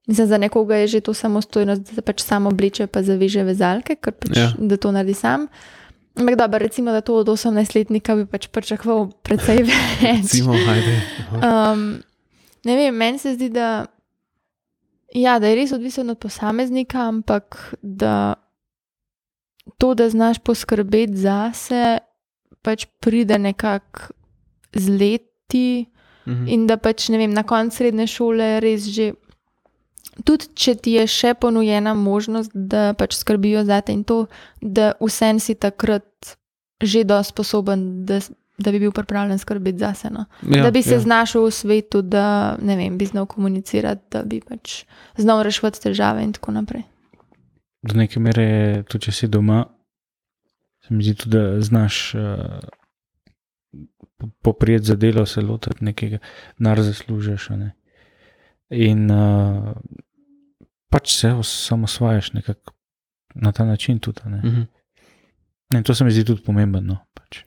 [0.07, 3.95] Mislim, za nekoga je že to samostojnost, da se pač samo obleče, pa zaveže vezalke,
[3.97, 4.43] ker pač, Ja.
[4.43, 4.53] ja.
[4.59, 5.47] da to naredi sam.
[6.13, 10.03] Ampak dobro, recimo, da to od 18-letnika bi pač pričakoval precej več.
[10.03, 10.93] Recimo, ajde.
[11.33, 12.03] Um,
[12.65, 13.87] ne vem, meni se zdi, da,
[15.15, 18.35] ja, da je res odvisen od posameznika, ampak da
[19.79, 21.99] to, da znaš poskrbeti zase,
[22.63, 24.13] pač pride nekako
[24.73, 25.93] z leti
[26.27, 26.47] Mhm.
[26.49, 29.13] in da pač ne vem, na koncu srednje šole res že.
[30.29, 34.27] Tudi če ti je še ponujena možnost, da pač skrbijo za te in to,
[34.61, 36.37] da vsem si takrat
[36.83, 38.19] že dosti sposoben, da,
[38.59, 40.15] da bi bil pripravljen skrbeti za sebe.
[40.15, 40.25] No
[40.57, 41.01] Ja, da bi se ja.
[41.01, 44.85] znašel v svetu, da ne vem, bi znal komunicirati, da bi pač
[45.17, 46.83] znal reševati težave in tako naprej.
[47.83, 49.65] do neke mere, tudi če si doma,
[50.87, 52.61] se mi zdi tudi, da znaš uh,
[54.43, 56.19] poprijeti za delo, se lotiti nekega,
[56.59, 57.51] nar zaslužiš.
[57.51, 57.73] a Ne?
[58.71, 59.73] In uh,
[60.89, 62.75] pač se samo osvajaš nekako
[63.35, 64.21] na ta način tudi.
[64.25, 64.43] a Ne?
[64.45, 64.63] Mhm.
[65.75, 66.81] In to se mi zdi tudi pomembno.
[66.81, 66.99] No?
[67.15, 67.45] Pač.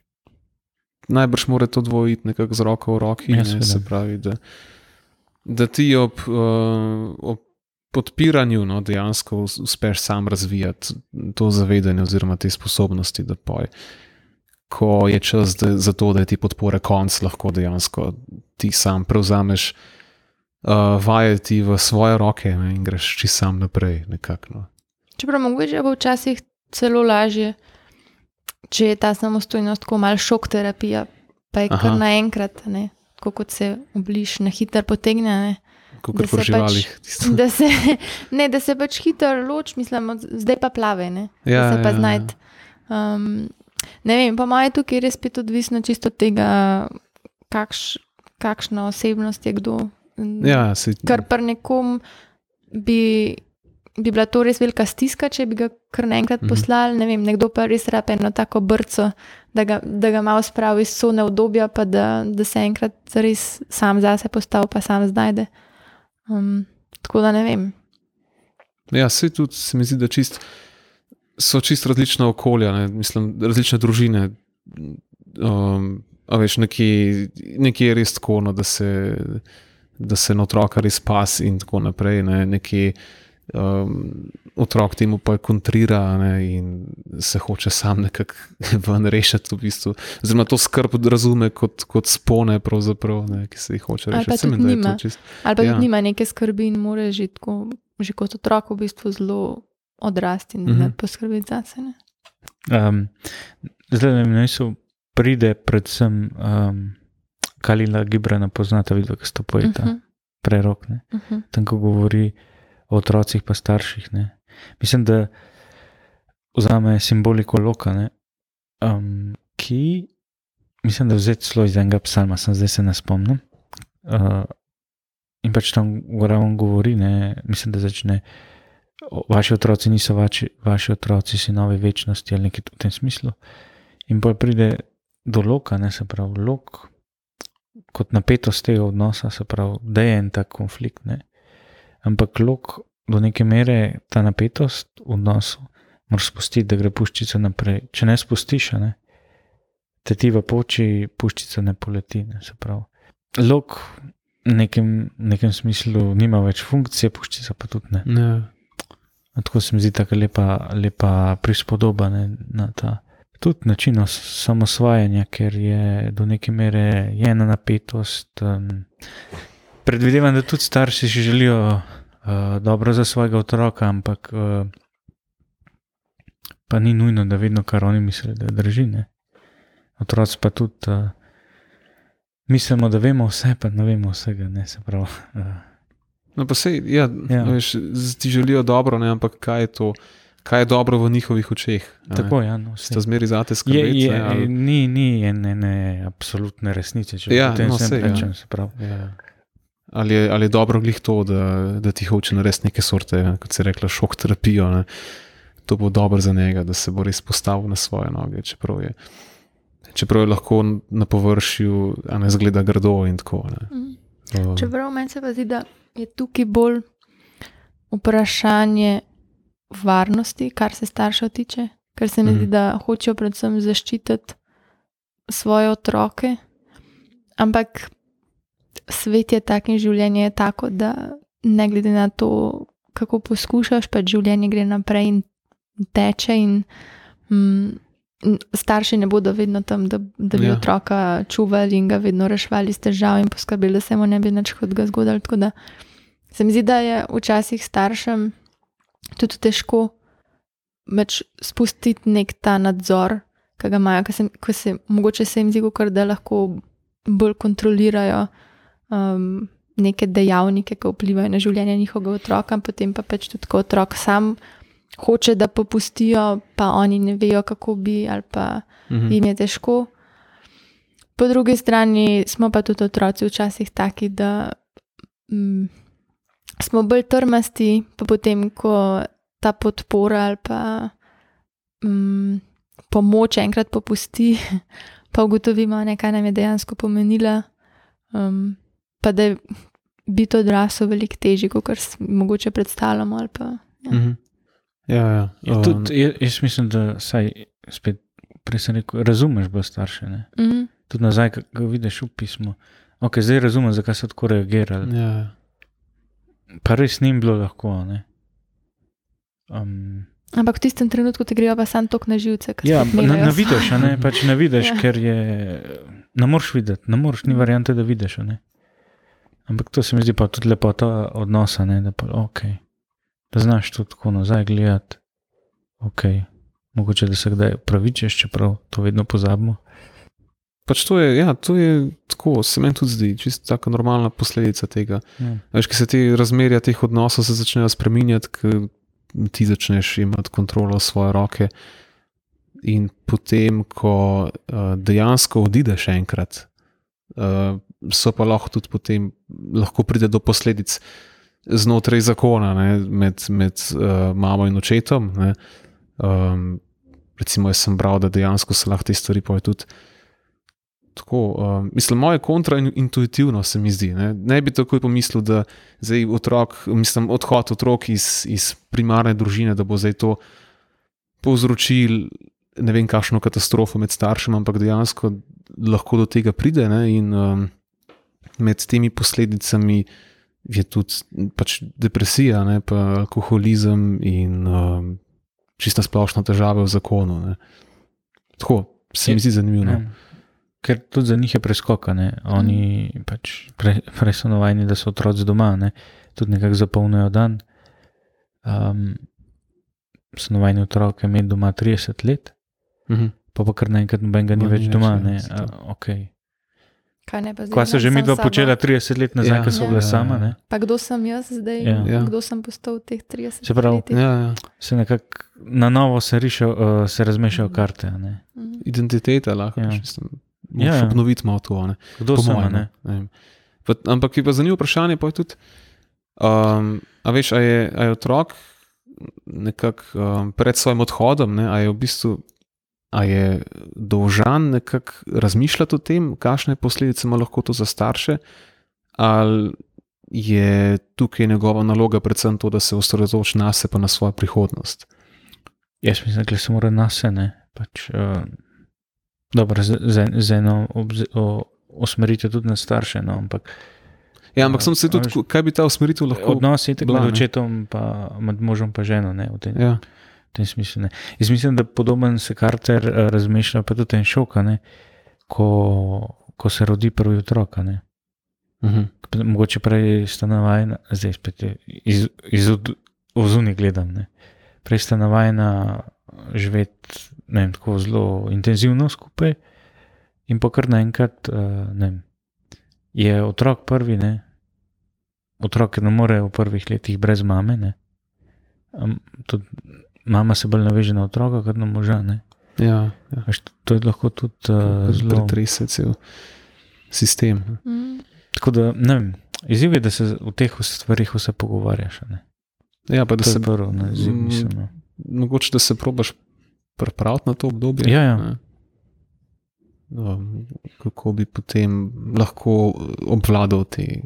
[1.07, 3.31] Najbrž mora to dvojiti nekako z roko v roki.
[3.31, 4.35] Ja, ne, se pravi, da,
[5.43, 7.39] da ti ob, uh, ob
[7.91, 10.93] podpiranju no, dejansko us- uspeš sam razvijati
[11.35, 13.67] to zavedanje oziroma te sposobnosti, da poj.
[14.67, 18.13] Ko je čas da, za to, da je ti podpora konc, lahko dejansko
[18.57, 24.03] ti sam prevzameš uh, vajeti v svoje roke ne, in greš čisto sam naprej.
[24.07, 24.65] Nekako, no.
[25.17, 26.41] Čeprav mogoče bo včasih
[26.71, 27.53] celo lažje,
[28.69, 31.05] če je ta samostojnost tako mal šok terapija,
[31.51, 31.97] pa je kar Aha.
[31.97, 35.35] naenkrat, ne, tako kot se obliž na hiter potegne.
[35.41, 35.55] Ne.
[36.05, 36.85] Da se pač-.
[37.37, 37.65] Da se,
[38.31, 41.83] ne, da se pač hitro loč, mislim, od- zdaj pa plave, ne, Ja, da se
[41.83, 41.99] pa ja, ja.
[41.99, 42.35] znajti.
[42.89, 43.49] Um,
[44.03, 46.45] ne vem, pa moje tukaj je res spet odvisno čisto od tega,
[47.49, 47.97] kakš,
[48.37, 49.79] kakšna osebnost je kdo.
[50.43, 51.97] Ja, se, Ker pri nekom
[52.71, 53.35] bi
[53.97, 56.49] bi bila to res velika stiska, če bi ga kar naenkrat Mhm.
[56.49, 56.97] poslali.
[56.97, 59.11] Ne vem, nekdo pa res rabe eno tako brco,
[59.53, 63.61] da ga, da ga malo spravi iz sone obdobja, pa da, da se enkrat res
[63.69, 65.45] sam zase postavi, pa sam znajde.
[66.29, 66.65] Um,
[67.01, 67.73] tako da ne vem.
[68.91, 70.41] Ja, se tudi se mi zdi, da čist,
[71.37, 74.29] so čist različna okolja, ne, mislim, različne družine.
[75.37, 79.15] Um, a veš, nekje, nekje je res tako, no, da, se,
[79.99, 82.23] da se na otroka res pas in tako naprej.
[82.23, 82.93] Ne, nekje,
[83.55, 84.11] um,
[84.55, 86.85] otrok temu pa kontrira ne, in
[87.19, 88.33] se hoče sam nekako
[88.85, 89.49] ven rešiti.
[89.51, 89.93] V bistvu.
[90.21, 92.59] Oziroma to skrb razume kot, kot spone,
[93.25, 94.29] ne, ki se jih hoče Ali rešiti.
[94.29, 94.95] pa Se mi tudi to nima.
[94.95, 95.71] čist- Ali pa Ja.
[95.71, 99.61] tudi nima neke skrbi in more že, tako, že kot otrok v bistvu zelo
[99.97, 100.71] odrasti in Mhm.
[100.71, 100.91] mm -hmm.
[100.91, 101.81] poskrbeti zase.
[101.81, 101.93] ne.
[102.79, 103.07] Um,
[103.91, 104.75] zdaj na mestu
[105.13, 106.91] pride predvsem um,
[107.59, 110.01] Kalila Gibrana, poznata vidva, ki sta poeta, uh Mhm, -huh.
[110.41, 111.01] prerok, ne?
[111.13, 111.41] uh -huh.
[111.51, 112.31] tam, ko govori
[112.87, 114.13] o otrocih pa starših.
[114.13, 114.29] Ne?
[114.81, 115.27] Mislim, da
[116.57, 118.09] vzame simboliko loka, ne?
[118.81, 120.07] um, ki,
[120.83, 123.39] mislim, da vzeti celo iz enega psalma, sem zdaj se ne spomnim.
[124.03, 124.43] Uh,
[125.43, 127.35] in pač tam govorim, govori, ne?
[127.43, 128.21] mislim, da začne.
[129.29, 133.31] Vaši otroci niso vaši, vaši otroci, sinovi večnosti ali nekaj v tem smislu.
[134.07, 134.69] In pa pride
[135.25, 136.87] do loka, ne se pravi, lok
[137.95, 141.05] kot napetost tega odnosa, se pravi, da je en tak konflikt.
[141.05, 141.19] Ne?
[142.05, 145.61] Ampak lok do neke mere ta napetost v odnosu
[146.09, 147.87] moraš spustiti, da gre puščica naprej.
[147.93, 148.91] Če ne spustiš, ne,
[150.05, 152.23] te ti v poči, puščica ne poleti.
[152.23, 152.41] Ne?
[152.45, 152.85] se pravi.
[153.41, 153.79] Lok
[154.45, 158.03] v nekem, nekem smislu nima več funkcije, puščica pa tudi ne.
[158.05, 158.35] Ja.
[159.35, 160.45] No, Tako se mi zdi tako lepa,
[160.79, 163.01] lepa prispodoba ne, na ta
[163.43, 168.41] tudi način os- samosvajanja, ker je do neke mere ena napetost.
[168.41, 168.85] Um,
[169.83, 171.81] predvidevam, da tudi starši si želijo
[172.25, 174.67] uh, dobro za svojega otroka, ampak uh,
[176.67, 178.85] pa ni nujno, da vedno, kar oni mislijo, da drži.
[178.85, 179.05] Ne.
[179.99, 181.09] Otroci pa tudi uh,
[182.47, 184.43] mislimo, da vemo vse, pa ne vemo vsega.
[184.45, 185.41] Ne, se pravi, uh,
[186.35, 187.35] No, pa sej, ja, Ja.
[187.37, 187.43] ja.
[187.45, 187.71] Veš,
[188.19, 189.93] ti želijo dobro, ne, ampak kaj je to,
[190.43, 191.83] kaj je dobro v njihovih očeh?
[192.09, 193.99] tako, ja, no, Sta zmeri zate Je, skrbeti.
[193.99, 195.73] je, ne, ali- ni ni ene, ene
[196.05, 198.07] absolutne resnice, če Ja, no, vsem sej, ja.
[198.07, 198.33] rečem.
[198.33, 198.71] se pravi.
[198.81, 199.13] Ja.
[199.91, 201.41] Ali je, ali je dobro glih to, da,
[201.79, 204.69] da ti hoče narediti neke sorte, kot se rekla, šok terapijo.
[204.69, 204.83] Ne.
[205.65, 208.93] To bo dobro za njega, da se bo res postavil na svoje noge, čeprav je,
[209.93, 213.47] čeprav je lahko na površju, a ne zgleda grdo in tako.
[213.71, 213.95] Mm.
[214.49, 215.63] Um, Čeprav meni se zdi, da
[215.95, 216.81] je tukaj bolj
[217.91, 219.01] vprašanje
[219.83, 221.67] varnosti, kar se staršev tiče,
[221.97, 222.37] ker se mi Mhm.
[222.37, 224.33] zdi, da hočejo predvsem zaščititi
[225.29, 226.35] svoje otroke.
[227.37, 227.89] Ampak
[228.89, 230.93] svet je tak in življenje je tako, da
[231.43, 235.23] ne glede na to, kako poskušaš, pač življenje gre naprej in
[235.93, 236.37] teče.
[236.37, 236.63] In,
[237.31, 237.73] mm,
[238.53, 240.53] starši ne bodo vedno tam, da, da bi Ja.
[240.53, 244.31] otroka čuvali in ga vedno reševali iz težav in poskrbeli, da se mu ne bi
[244.31, 245.19] nič hudega zgodilo.
[245.19, 245.51] Tako da
[246.31, 248.31] se mi zdi, da je včasih staršem
[249.17, 249.89] tudi težko
[250.91, 253.19] več spustiti nek ta nadzor,
[253.61, 256.57] ki ga imajo, ko se, ko se mogoče se jim zdi, kot da lahko
[257.05, 258.27] bolj kontrolirajo
[258.95, 263.97] um, neke dejavnike, ki vplivajo na življenje njihovega otroka, potem pa pač tudi ko otrok
[263.99, 264.35] sam
[264.97, 269.11] hoče, da popustijo, pa oni ne vejo, kako bi, ali pa mhm.
[269.11, 269.85] jim je težko.
[271.15, 274.51] Po drugi strani smo pa tudi otroci včasih taki, da
[275.31, 275.67] mm,
[276.63, 279.01] smo bolj trmasti, pa potem, ko
[279.39, 280.89] ta podpora ali pa
[281.85, 282.39] mm,
[282.91, 284.35] pomoč enkrat popusti,
[285.13, 287.41] pa ugotovimo, ne, kaj nam je dejansko pomenila.
[288.13, 288.55] Um,
[289.05, 289.37] pa da je
[290.07, 293.17] biti odrasel veliko težje, kot si mogoče predstavljamo.
[293.17, 293.45] ali Pa,
[293.81, 293.91] ja.
[293.91, 294.11] Mhm.
[294.87, 295.23] Ja, ja.
[295.41, 297.31] Ja, um, tudi, jaz, jaz mislim, da saj
[297.69, 298.01] spet,
[298.43, 300.05] prej sem rekel, razumeš bolj starše.
[300.07, 300.25] Ne?
[300.35, 300.65] Mhm.
[300.87, 302.53] Tudi nazaj, ko vidiš v pismu.
[302.99, 304.93] Ok, zdaj razumem, zakaj so tako reagirali.
[304.95, 305.13] ja.
[306.63, 307.83] Pa res ni bilo lahko.
[307.83, 308.03] ne.
[309.47, 312.53] Um, Ampak v tistem trenutku ti grejo pa samo tok na živce.
[312.53, 313.25] ker ja, megajo.
[313.25, 314.75] ne vidiš, a ne, pač ne vidiš, Ja.
[314.75, 315.17] ker je.
[316.13, 318.19] Ne moreš videti, ne moreš, ni variante, da vidiš.
[318.19, 318.37] a ne.
[319.45, 322.55] Ampak to se mi zdi pa tudi lepota odnosa, ne, da, pa, okay,
[323.33, 324.97] da znaš tudi tako nazaj gledati.
[325.79, 326.23] Okay.
[326.73, 329.55] Mogoče da se kdaj pravičeš, čeprav to vedno pozabimo.
[330.65, 334.67] Pač to je, ja, to je tako, se meni tudi zdi, čisto tako normalna posledica
[334.67, 334.99] tega.
[335.19, 335.35] Ja.
[335.53, 338.65] Veš, ki se ti razmerja teh odnosov se začnejo spreminjati, ker
[339.31, 341.47] ti začneš imeti kontrolo svoje roke.
[342.63, 343.93] In potem, ko
[344.25, 346.47] uh, dejansko odideš enkrat,
[347.15, 349.09] so pa lahko tudi potem,
[349.53, 350.79] lahko pride do posledic,
[351.45, 355.11] znotraj zakona, ne, med, med uh, mamo in očetom.
[355.17, 355.33] Ne,
[355.97, 356.55] um,
[357.19, 359.69] recimo, jaz sem bral, da dejansko se lahko te stvari poje tudi.
[360.95, 363.93] Tako, um, mislim, moje kontraintuitivno se mi zdi.
[363.93, 365.43] Ne, ne bi takoj pomislil, da
[365.81, 370.15] je otrok, mislim, odhod otrok iz, iz primarne družine, da bo zdaj to
[371.21, 372.07] povzročil
[372.55, 375.13] ne vem, kakšno katastrofo med staršem, ampak dejansko
[375.57, 376.67] lahko do tega pride.
[376.71, 377.47] Ne, in um,
[378.39, 379.83] med temi posledicami
[380.45, 384.89] je tudi pač depresija, ne, pa alkoholizem in um,
[385.61, 387.19] čisto splošno težave v zakonu.
[387.25, 387.35] Ne.
[388.37, 389.65] Tako se mi zdi zanimivo.
[389.65, 389.79] No.
[389.79, 390.13] Ja.
[390.65, 392.07] Ker tudi za njih je preskokane.
[392.25, 395.71] Oni pač prej pre so navajeni, da so otroci doma, ne?
[396.15, 397.39] tudi nekako zapolnijo dan.
[398.45, 398.95] Um,
[400.17, 402.31] so navajeni otroke imeti doma 30 let,
[402.89, 403.09] Uh -huh.
[403.33, 404.87] pa pa kar naenkrat noben ga ni več ni več, doma.
[404.87, 405.19] ja, Ne?
[405.19, 406.07] se A, okay.
[407.05, 407.53] Kaj ne pa zdaj?
[407.53, 409.43] Kva so že mi dva počela 30 let nazaj, Ja.
[409.43, 409.69] ko so Ja.
[409.69, 410.35] bile sama, ne?
[410.47, 411.63] Pa kdo sem jaz zdaj?
[411.63, 411.83] Ja.
[411.85, 412.01] Ja.
[412.01, 413.97] Kdo sem postal v teh 30 Se pravi, letih?
[413.97, 414.33] Ja, ja.
[414.59, 415.05] se nekako
[415.37, 416.57] na novo se, rišel, uh,
[416.87, 417.87] se razmešajo karte.
[417.87, 418.21] a Ne?
[418.35, 418.53] Mhm.
[418.65, 419.59] Identiteta lahko.
[419.59, 419.65] Ja.
[419.65, 419.79] Ja.
[419.79, 420.09] Mislim,
[420.51, 420.85] Ja, ja, ja.
[420.85, 421.67] obnoviti malo to.
[421.67, 421.75] Ne.
[421.99, 422.67] Kdo Po sem, a mojem, ne?
[422.83, 423.09] ne vem.
[423.63, 425.33] Pa, ampak je pa zanimivo vprašanje, pa je tudi,
[426.17, 428.33] um, a veš, a je, a je otrok
[429.25, 432.23] nekako um, pred svojim odhodom, ne, a je v bistvu.
[432.95, 433.41] A je
[433.75, 438.17] dolžan nekako razmišljati o tem, kakšne posledice ima lahko to za starše,
[438.95, 439.51] ali
[440.07, 444.87] je tukaj njegova naloga predvsem to, da se osredotoči na sebe, pa na svojo prihodnost.
[445.81, 447.31] Jaz mislim, da se mora nas ne.
[447.53, 448.23] Pač, uh,
[449.33, 453.49] dobro, z, z, z eno obz- o- usmeritev tudi na starše, no, ampak
[454.35, 456.87] Ja, ampak sem se a tudi, veš, kaj bi ta usmeritev lahko odnos je tako
[456.87, 459.13] bila, med očetom, pa med možom in ženo.
[459.13, 459.77] Ne, Ja,
[460.35, 460.81] tem smislu.
[460.85, 460.89] Ne.
[461.19, 464.57] Jaz mislim, da podoben se Carter eh, razmišlja, pa tudi en šok, ne,
[465.27, 465.47] ko,
[466.37, 467.57] ko se rodi prvi otrok.
[467.57, 467.65] uh
[468.61, 468.85] -huh.
[469.23, 472.49] Mogoče prej sta navajena, zdaj spet je iz, iz
[473.15, 473.91] ozuni gledam.
[473.91, 474.05] Ne.
[474.63, 475.81] Prej sta navajena
[476.33, 479.33] živeti vem, tako zelo intenzivno skupaj,
[480.27, 481.29] in pa kar naenkrat
[481.73, 482.03] ne vem,
[482.93, 484.21] je otrok prvi, ne.
[485.39, 487.57] Otrok ne more v prvih letih brez mame.
[487.57, 487.73] Ne.
[488.71, 489.43] Um, tudi
[490.05, 492.01] mama se bolj naveže na otroka, kot na moža.
[492.01, 492.21] Ne.
[492.59, 493.23] ja, ja.
[493.27, 495.09] Veš, to je lahko tudi uh, zelo.
[495.09, 495.93] pretrese cel
[496.89, 497.43] sistem.
[497.65, 497.99] Mhm.
[498.35, 499.13] Tako da, ne vem,
[499.47, 502.01] izziv je, da se v teh stvarih vse pogovarjaš.
[502.01, 502.25] a Ne?
[502.89, 504.51] Ja, pa da To se prvo, ne, izziv, Mm, mislim.
[504.55, 504.67] No.
[504.97, 506.13] mogoče da se probaš
[506.75, 507.91] pripraviti na to obdobje.
[507.91, 508.17] Ja, ja.
[508.17, 508.35] ne.
[509.89, 510.21] No,
[510.83, 512.73] kako bi potem lahko
[513.07, 514.01] obvladal te,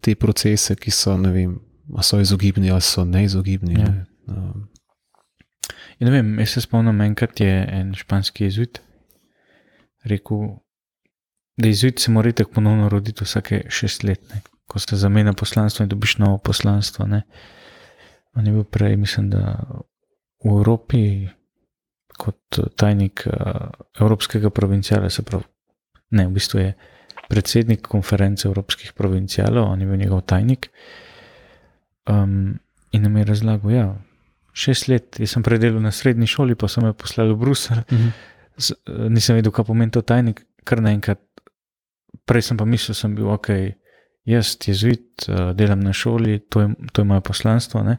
[0.00, 1.58] te procese, ki so, ne vem,
[2.02, 3.72] so izogibni ali so neizogibni.
[3.72, 3.88] Ja.
[3.88, 4.06] Ne.
[4.30, 4.70] Um,
[6.00, 8.80] In ne vem, jaz se spomnim, enkrat je en španski jezuit
[10.08, 10.46] rekel,
[11.60, 14.40] da jezuit se mora tako ponovno roditi vsake šest let, ne?
[14.66, 17.06] ko se zamenja poslanstvo in dobiš novo poslanstvo.
[17.06, 17.22] Ne?
[18.38, 19.58] On je bil prej, mislim, da
[20.44, 21.28] v Evropi
[22.16, 23.68] kot tajnik uh,
[24.00, 25.44] Evropskega provincijala, se pravi,
[26.10, 26.74] ne, v bistvu je
[27.28, 30.70] predsednik konference Evropskih provincijalov, on je bil njegov tajnik.
[32.08, 32.58] Um,
[32.92, 33.88] in nam je razlagal, ja,
[34.60, 37.98] šest let, jaz sem predelal na srednji šoli, pa sem jo poslal v Bruselj, uh
[37.98, 38.10] -huh.
[38.60, 41.20] Z- eh, nisem vedel, kaj pomeni to tajnik, kar naenkrat.
[42.26, 43.48] Prej sem pa mislil, sem bil ok,
[44.28, 47.82] jaz, jezuit, eh, delam na šoli, to je, to je moje poslanstvo.
[47.82, 47.96] Ne?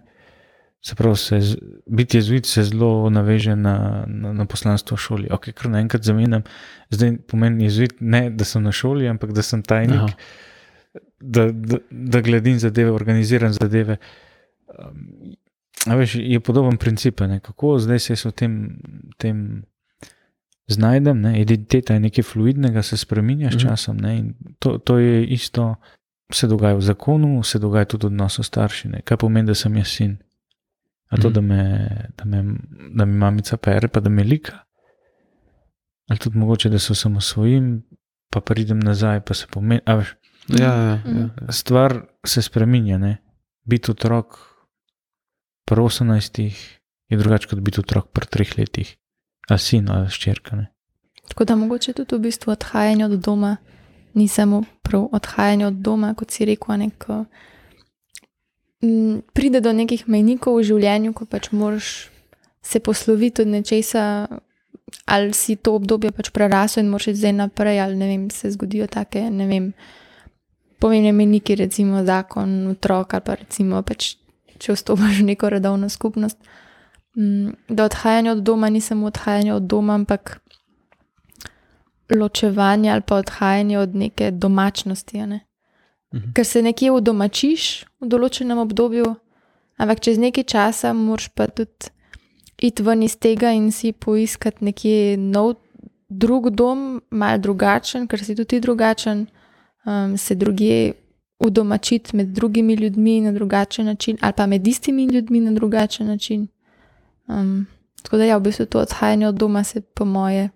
[0.81, 1.39] Se pravi, se,
[1.87, 5.27] biti jezuit se zelo naveže na, na, na poslanstvo šoli.
[5.31, 6.43] Ok, kar naenkrat zamenjam,
[6.89, 11.01] zdaj pomeni jezuit ne, da sem na šoli, ampak da sem tajnik, Aha.
[11.19, 13.97] da, da, da gledim zadeve, organiziram zadeve.
[14.67, 15.35] Um,
[15.83, 17.39] a veš, je podoben princip, ne?
[17.39, 18.77] kako zdaj se v tem,
[19.17, 19.63] tem
[20.67, 21.21] znajdem.
[21.21, 21.41] Ne?
[21.41, 23.61] Identiteta je nekaj fluidnega, se spremenja s Mhm.
[23.61, 23.97] časom.
[23.97, 24.17] Ne?
[24.17, 25.75] In To, to je isto,
[26.29, 28.87] se dogaja v zakonu, se dogaja tudi v odnosu starši.
[28.87, 29.01] Ne?
[29.01, 30.17] Kaj pomeni, da sem jaz sin?
[31.09, 31.33] A to, Mhm.
[31.33, 31.61] da me,
[32.17, 32.55] da, me,
[32.95, 34.59] da mi mamica pere, pa da me lika.
[36.07, 37.83] Ali tudi mogoče, da se osamosvojim,
[38.29, 39.81] pa pridem nazaj, pa se pomeni.
[39.85, 40.15] A veš,
[40.49, 41.17] ja, ja, Mhm.
[41.17, 41.51] ja, ja.
[41.51, 42.97] stvar se spremenja.
[42.97, 43.17] Ne?
[43.63, 44.37] Biti otrok
[45.71, 46.41] pri 18
[47.11, 48.95] je drugače kot biti otrok pri 3 letih,
[49.47, 50.59] ali sin ali ščerka.
[50.59, 50.67] Ne?
[51.31, 53.55] Tako da mogoče tudi v bistvu odhajanje od doma
[54.13, 57.25] ni samo prav odhajanje od doma, kot si rekel, neko.
[59.33, 62.09] Pride do nekih mejnikov v življenju, ko pač moraš
[62.61, 64.03] se posloviti od nečesa,
[65.05, 68.51] ali si to obdobje pač prerasel in moraš iti zdaj naprej, ali ne vem, se
[68.51, 69.71] zgodijo take, ne vem,
[70.81, 74.15] pomembne mejniki, recimo zakon, otrok ali pa recimo pač,
[74.61, 76.37] če vstopiš v neko redovno skupnost.
[77.17, 80.39] Mm, Da odhajanje od doma ni samo odhajanje od doma, ampak
[82.15, 85.25] ločevanje ali pa odhajanje od neke domačnosti.
[85.27, 85.39] Ne?
[86.13, 86.31] Mhm.
[86.35, 89.15] ker se nekje udomačiš v določenem obdobju,
[89.79, 91.91] ampak čez nekaj časa moraš pa tudi
[92.61, 95.55] iti ven iz tega in si poiskati nekje nov,
[96.09, 99.25] drug dom, mal drugačen, ker si tudi drugačen,
[99.87, 100.93] um, se drugje
[101.41, 106.47] udomačiti med drugimi ljudmi na drugačen način, ali pa med istimi ljudmi na drugačen način.
[107.27, 107.67] Um,
[108.01, 110.49] tako da, ja, v bistvu to odhajanje od doma se, po moje,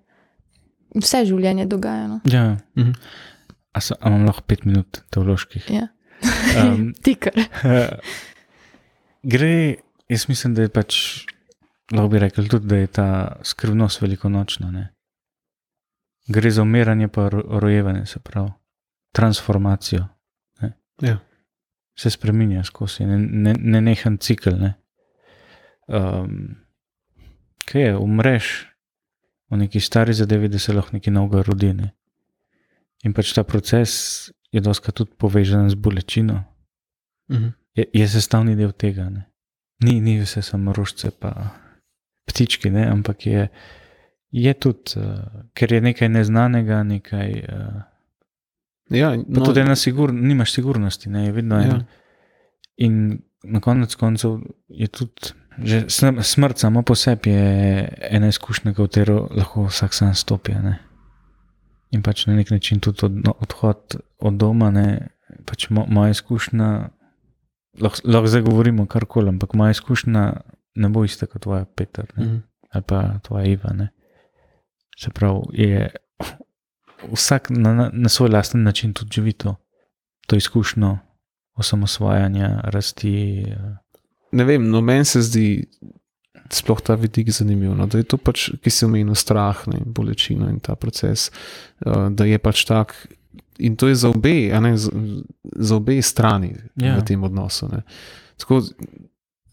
[0.95, 2.07] vse življenje dogaja.
[2.07, 2.19] No.
[2.25, 2.57] Ja.
[2.77, 2.91] Mhm.
[3.75, 5.65] A, so, a imam lahko pet minut teoloških?
[5.69, 5.87] Ja.
[6.61, 7.33] Um, Tikar.
[9.33, 9.75] Gre,
[10.09, 10.97] jaz mislim, da je pač,
[11.91, 13.07] lahko bi rekel tudi, da je ta
[13.43, 14.71] skrivnost velikonočna.
[14.71, 14.89] Ne?
[16.27, 18.51] Gre za umiranje, pa ro- rojevanje, se pravi,
[19.11, 20.05] transformacijo.
[21.01, 21.17] Ja.
[21.95, 24.55] Se spremenja skozi, ne, ne, ne nehen cikl.
[24.59, 24.73] Ne?
[25.87, 26.55] Um,
[27.65, 28.49] kaj je, umreš
[29.51, 31.71] v neki stari zadevi, da se lahko nekaj novega rodi.
[31.73, 31.91] Ne?
[33.03, 36.43] In pač ta proces je doska tudi povezan z bolečino,
[37.29, 37.47] Mhm.
[37.73, 39.09] je, je sestavni del tega.
[39.09, 39.25] Ne?
[39.83, 41.31] Ni, ni vse samo rožce, pa
[42.27, 42.85] ptički, ne?
[42.87, 43.47] ampak je,
[44.31, 47.31] je tudi, uh, ker je nekaj neznanega, nekaj.
[47.49, 47.81] Uh,
[48.89, 51.25] Ja, no, tudi ena sigur, nimaš sigurnosti, ne?
[51.25, 51.63] je vedno ja.
[51.65, 51.85] en.
[52.77, 52.97] In
[53.43, 55.33] na konec koncev je tudi.
[55.57, 57.45] Že sm- smrt samo po sebi je
[58.01, 60.51] ena izkušnja, v katero lahko vsak sam stopi.
[60.53, 60.79] Ne?
[61.91, 65.07] In pač na nek način tudi od, no, odhod od doma, ne,
[65.45, 66.89] pač mo, moja izkušnja,
[67.79, 70.25] lahko, lahko zdaj govorimo karkoli, ampak moja izkušnja
[70.75, 72.37] ne bo ista kot tvoja, Peter, ne, Mhm.
[72.69, 73.73] ali pa tvoja Iva.
[73.73, 73.87] Ne.
[74.99, 75.89] Se pravi, je
[77.11, 79.55] vsak na, na, svoj lasten način tudi živi to,
[80.27, 80.97] to izkušnjo
[81.55, 83.43] osamosvajanja, rasti.
[83.47, 83.75] eh,
[84.31, 85.67] Ne vem, no meni se zdi
[86.51, 87.75] sploh ta vidik zanimiv.
[87.75, 91.31] No, da je to pač, ki se omenil strah ne, in bolečino in ta proces,
[91.85, 92.95] uh, da je pač tak.
[93.57, 94.91] In to je za obe, ne, za,
[95.55, 96.87] za obe strani ja.
[96.87, 96.97] Ja.
[96.99, 97.69] v tem odnosu.
[97.71, 97.81] Ne.
[98.37, 98.61] Tako,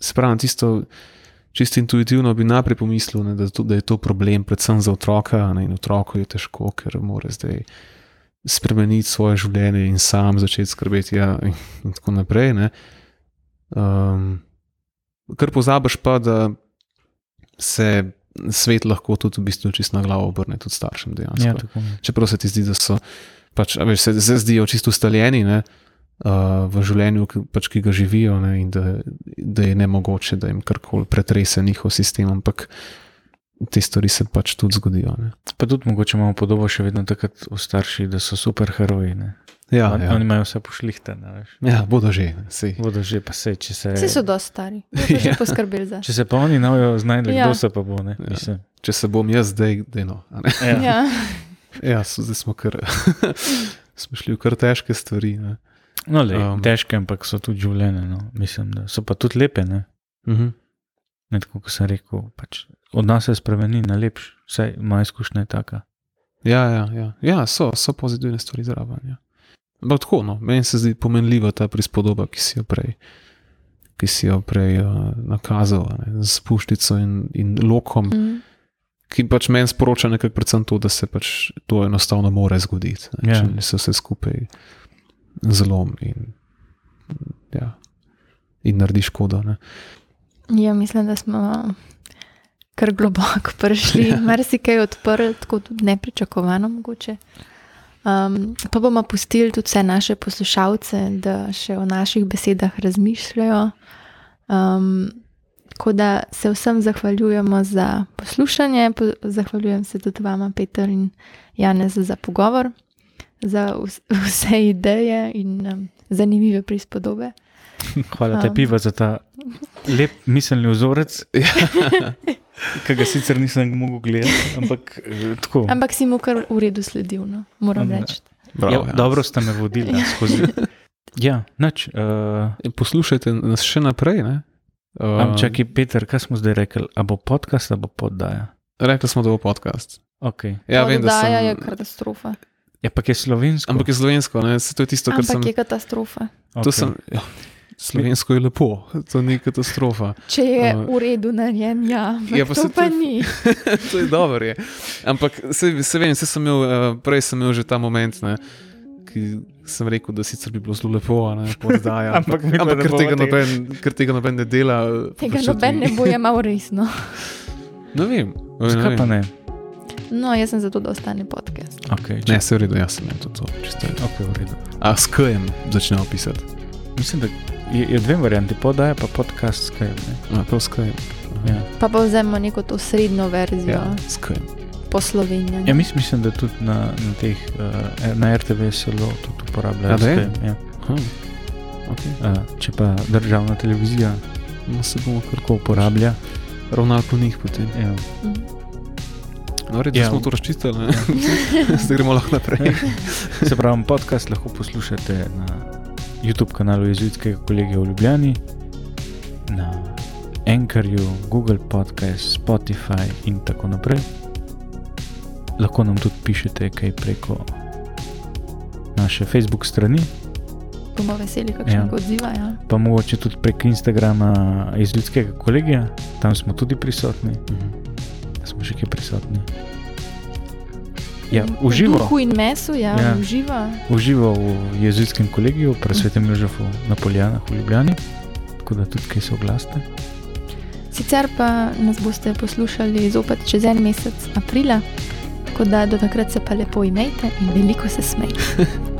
[0.00, 0.82] se pravi, tisto
[1.52, 5.52] čisto intuitivno bi najprej pomislil, ne, da, to, da je to problem, predvsem za otroka.
[5.52, 7.62] Ne, in otroku je težko, ker mora zdaj
[8.48, 12.54] spremeniti svoje življenje in sam začeti skrbeti, ja, in, in tako naprej.
[12.58, 12.70] Ne.
[13.70, 14.40] Um,
[15.38, 16.50] kar pozabiš pa, da
[17.58, 18.10] se
[18.50, 21.46] svet lahko tudi v bistvu čisto na glavo obrne, tudi staršem dejansko.
[21.46, 21.84] Ja, tako.
[22.02, 22.96] Čeprav se ti zdi, da so
[23.54, 25.91] pač, veš, se, se zdijo čisto ustaljeni ne, uh,
[26.24, 28.98] v življenju, ki, pač, ki ga živijo, ne, in da,
[29.36, 32.68] da je ne mogoče, da jim karkoli pretrese njihov sistem, ampak
[33.70, 35.14] te stvari se pač tudi zgodijo.
[35.18, 35.32] Ne.
[35.56, 39.14] Pa tudi mogoče imamo podobo še vedno takrat v starših, da so super heroji.
[39.14, 39.34] Ne?
[39.70, 40.10] Ja, On, ja.
[40.12, 41.32] Oni imajo vse pošlihtane.
[41.32, 41.52] veš.
[41.62, 42.34] ja, bodo že.
[42.48, 42.74] sej.
[42.78, 43.92] Bodo že pa se, če se.
[43.94, 44.82] Vsi so dosti stari,
[45.24, 45.32] Ja.
[45.38, 47.46] poskrbeli za Če se pa oni ne bojo znašli, Ja.
[47.46, 48.02] kdo se pa bo.
[48.02, 48.16] Ne?
[48.20, 48.30] Ja.
[48.30, 50.22] Mislim, Če se bom jaz zdaj, no.
[50.30, 50.52] ne.
[50.62, 50.76] Ja.
[50.82, 50.98] Ja.
[51.82, 52.76] Ja, so, zdaj smo, kar,
[54.02, 55.38] smo šli v kar težke stvari.
[55.40, 55.56] Ne.
[56.06, 56.62] No, le, Um.
[56.62, 58.02] težke, ampak so tudi življenje.
[58.02, 58.18] No.
[58.34, 59.62] Mislim, da so pa tudi lepe.
[59.64, 59.84] Ne?
[60.26, 60.48] Mhm.
[61.30, 64.32] Ne, tako kot sem rekel, pač odnos se spremeni na lepši.
[64.46, 65.80] Vsaj moja izkušnja je taka.
[66.44, 67.12] Ja, ja, ja.
[67.22, 68.98] ja so, so pozitivne stvari zraven.
[69.04, 69.16] Ja.
[69.82, 72.92] Ampak tako, no, meni se zdi pomenljiva ta prispodoba, ki si jo prej,
[73.96, 78.40] ki si jo prej uh, nakazal, a ne, z puščico in, in lokom, Mm.
[79.08, 83.08] ki pač meni sporoča nekako predvsem to, da se pač to enostavno more zgoditi.
[83.22, 83.40] Ne, Ja.
[83.40, 84.46] Če se vse skupaj
[85.42, 86.32] zlom in,
[87.52, 87.72] ja,
[88.62, 89.42] in naredi škodo.
[89.42, 89.56] Ne.
[90.48, 91.74] Ja, mislim, da smo
[92.74, 94.20] kar globoko prišli, Ja.
[94.20, 97.16] marsikaj odprli, tako tudi nepričakovano mogoče.
[98.04, 103.70] Um, pa bomo pustili tudi vse naše poslušalce, da še o naših besedah razmišljajo.
[104.48, 105.10] Um,
[105.68, 111.10] tako da se vsem zahvaljujemo za poslušanje, po, zahvaljujem se tudi vama, Peter in
[111.56, 112.70] Janez, za pogovor,
[113.42, 117.32] za vs- vse ideje in um, zanimive prispodobe.
[118.12, 118.54] Hvala te Um.
[118.54, 119.18] piva za ta
[119.88, 121.24] lep miselni vzorec,
[122.84, 125.66] ki ga sicer nisem mogel gledati, ampak eh, tako.
[125.68, 127.44] Ampak si mu kar v redu sledil, no?
[127.58, 127.98] moram Ja.
[127.98, 128.20] reči.
[128.54, 130.04] Bravo, ja, dobro ste me vodili ja.
[130.06, 130.44] skozi.
[131.16, 131.88] Ja, noč.
[131.88, 134.22] Uh, In Poslušajte nas še naprej.
[134.22, 134.36] Ne.
[134.94, 136.84] um, Uh, čakaj, Peter, kaj smo zdaj rekli?
[136.94, 138.52] A bo podcast, a bo poddaja?
[138.76, 140.00] Rekli smo, da bo podcast.
[140.20, 140.60] Okay.
[140.68, 142.34] Ja, vem, da sem, je katastrofa.
[142.82, 143.70] Ja, pa je slovensko.
[143.70, 144.58] Ampak je slovensko, ne?
[144.58, 145.42] Saj to je tisto, kar Ampak sem.
[145.44, 146.26] je katastrofa.
[146.50, 146.62] okay.
[146.62, 147.22] To sem ja,
[147.76, 148.68] slovensko je lepo,
[149.06, 150.14] to ni katastrofa.
[150.26, 153.22] Če je Uh, v redu narejen, ja, ja, pa to se pa to- ni.
[153.90, 154.42] to je dobro.
[154.42, 154.54] Je.
[155.04, 158.34] Ampak se, se vem, se sem imel, uh, prej sem imel že ta moment, ne,
[159.06, 162.14] ki sem rekel, da sicer bi bilo zelo lepo, a ne poddaja.
[162.18, 164.82] Ampak midva ampak ne ker, tega noben, ker tega noben ne dela.
[165.14, 166.90] Tega pač noben ne bo jemal resno.
[167.94, 168.34] Ne vem.
[168.58, 168.98] ne Zakaj vem.
[168.98, 169.20] pa ne?
[170.12, 171.80] No, jaz sem zato, da ostane podcast.
[171.90, 173.86] Okay, Ne, se je v redu, jaz sem imel to, to čisto.
[173.86, 174.54] Okay, v redu.
[174.80, 176.40] A s kajem začnejo pisati.
[176.98, 177.26] Mislim, da
[177.72, 179.88] je, je dve varianti, podaja pa podcast skaj.
[180.30, 180.92] A prav s kajem.
[181.48, 181.56] Ja.
[181.80, 183.82] Pa pa vzamemo neko to srednjo verzijo Ja.
[183.82, 183.96] ja.
[184.08, 184.42] S kajem.
[184.90, 185.64] po Sloveniji.
[185.66, 189.96] Ja, mis, mislim, da tudi na, na, teh, uh, na RTV zelo tudi uporabljajo A
[189.96, 190.16] da je?
[190.18, 190.54] Skype, Ja.
[190.82, 190.96] Aha.
[191.88, 192.12] Okay.
[192.22, 194.12] Uh, če pa državna televizija
[194.68, 196.14] No, se bomo kar uporablja.
[196.70, 197.66] ravnali po njih potem.
[197.80, 197.90] Ja.
[198.24, 198.61] Mhm.
[199.72, 200.08] No, red, Ja.
[200.08, 200.92] smo to razčistili,
[201.84, 202.72] zdaj gremo lahko naprej.
[203.48, 205.46] Se pravi, podcast lahko poslušate na
[206.22, 208.34] YouTube kanalu Jezuitskega kolegija v Ljubljani,
[209.50, 209.72] na
[210.48, 210.98] Anchorju,
[211.28, 213.98] Google Podcast, Spotify in tako naprej.
[215.58, 217.36] Lahko nam tudi pišete kaj preko
[218.96, 219.98] naše Facebook strani,
[220.94, 221.94] Bomo veseli, kakšnega Ja.
[221.94, 222.28] odziva.
[222.28, 222.52] Ja.
[222.68, 224.34] pa mogoče tudi prek Instagrama
[224.76, 225.86] Jezuitskega kolegija,
[226.20, 227.91] tam smo tudi prisotni, Mhm.
[228.62, 229.38] Še kje prisotni.
[231.30, 231.96] Ja, V uživo.
[231.98, 233.16] duhu in mesu, ja, Ja.
[233.16, 233.70] uživa.
[233.88, 237.94] užival v jezuitskem kolegiju, pri svetem Jožefu na Poljanah v Ljubljani,
[238.58, 239.80] tako da tudi kaj se oglasite.
[240.92, 241.48] Sicer pa
[241.78, 244.80] nas boste poslušali zopet čez en mesec, aprila,
[245.46, 248.66] tako da do takrat se pa lepo imejte in veliko se smejte.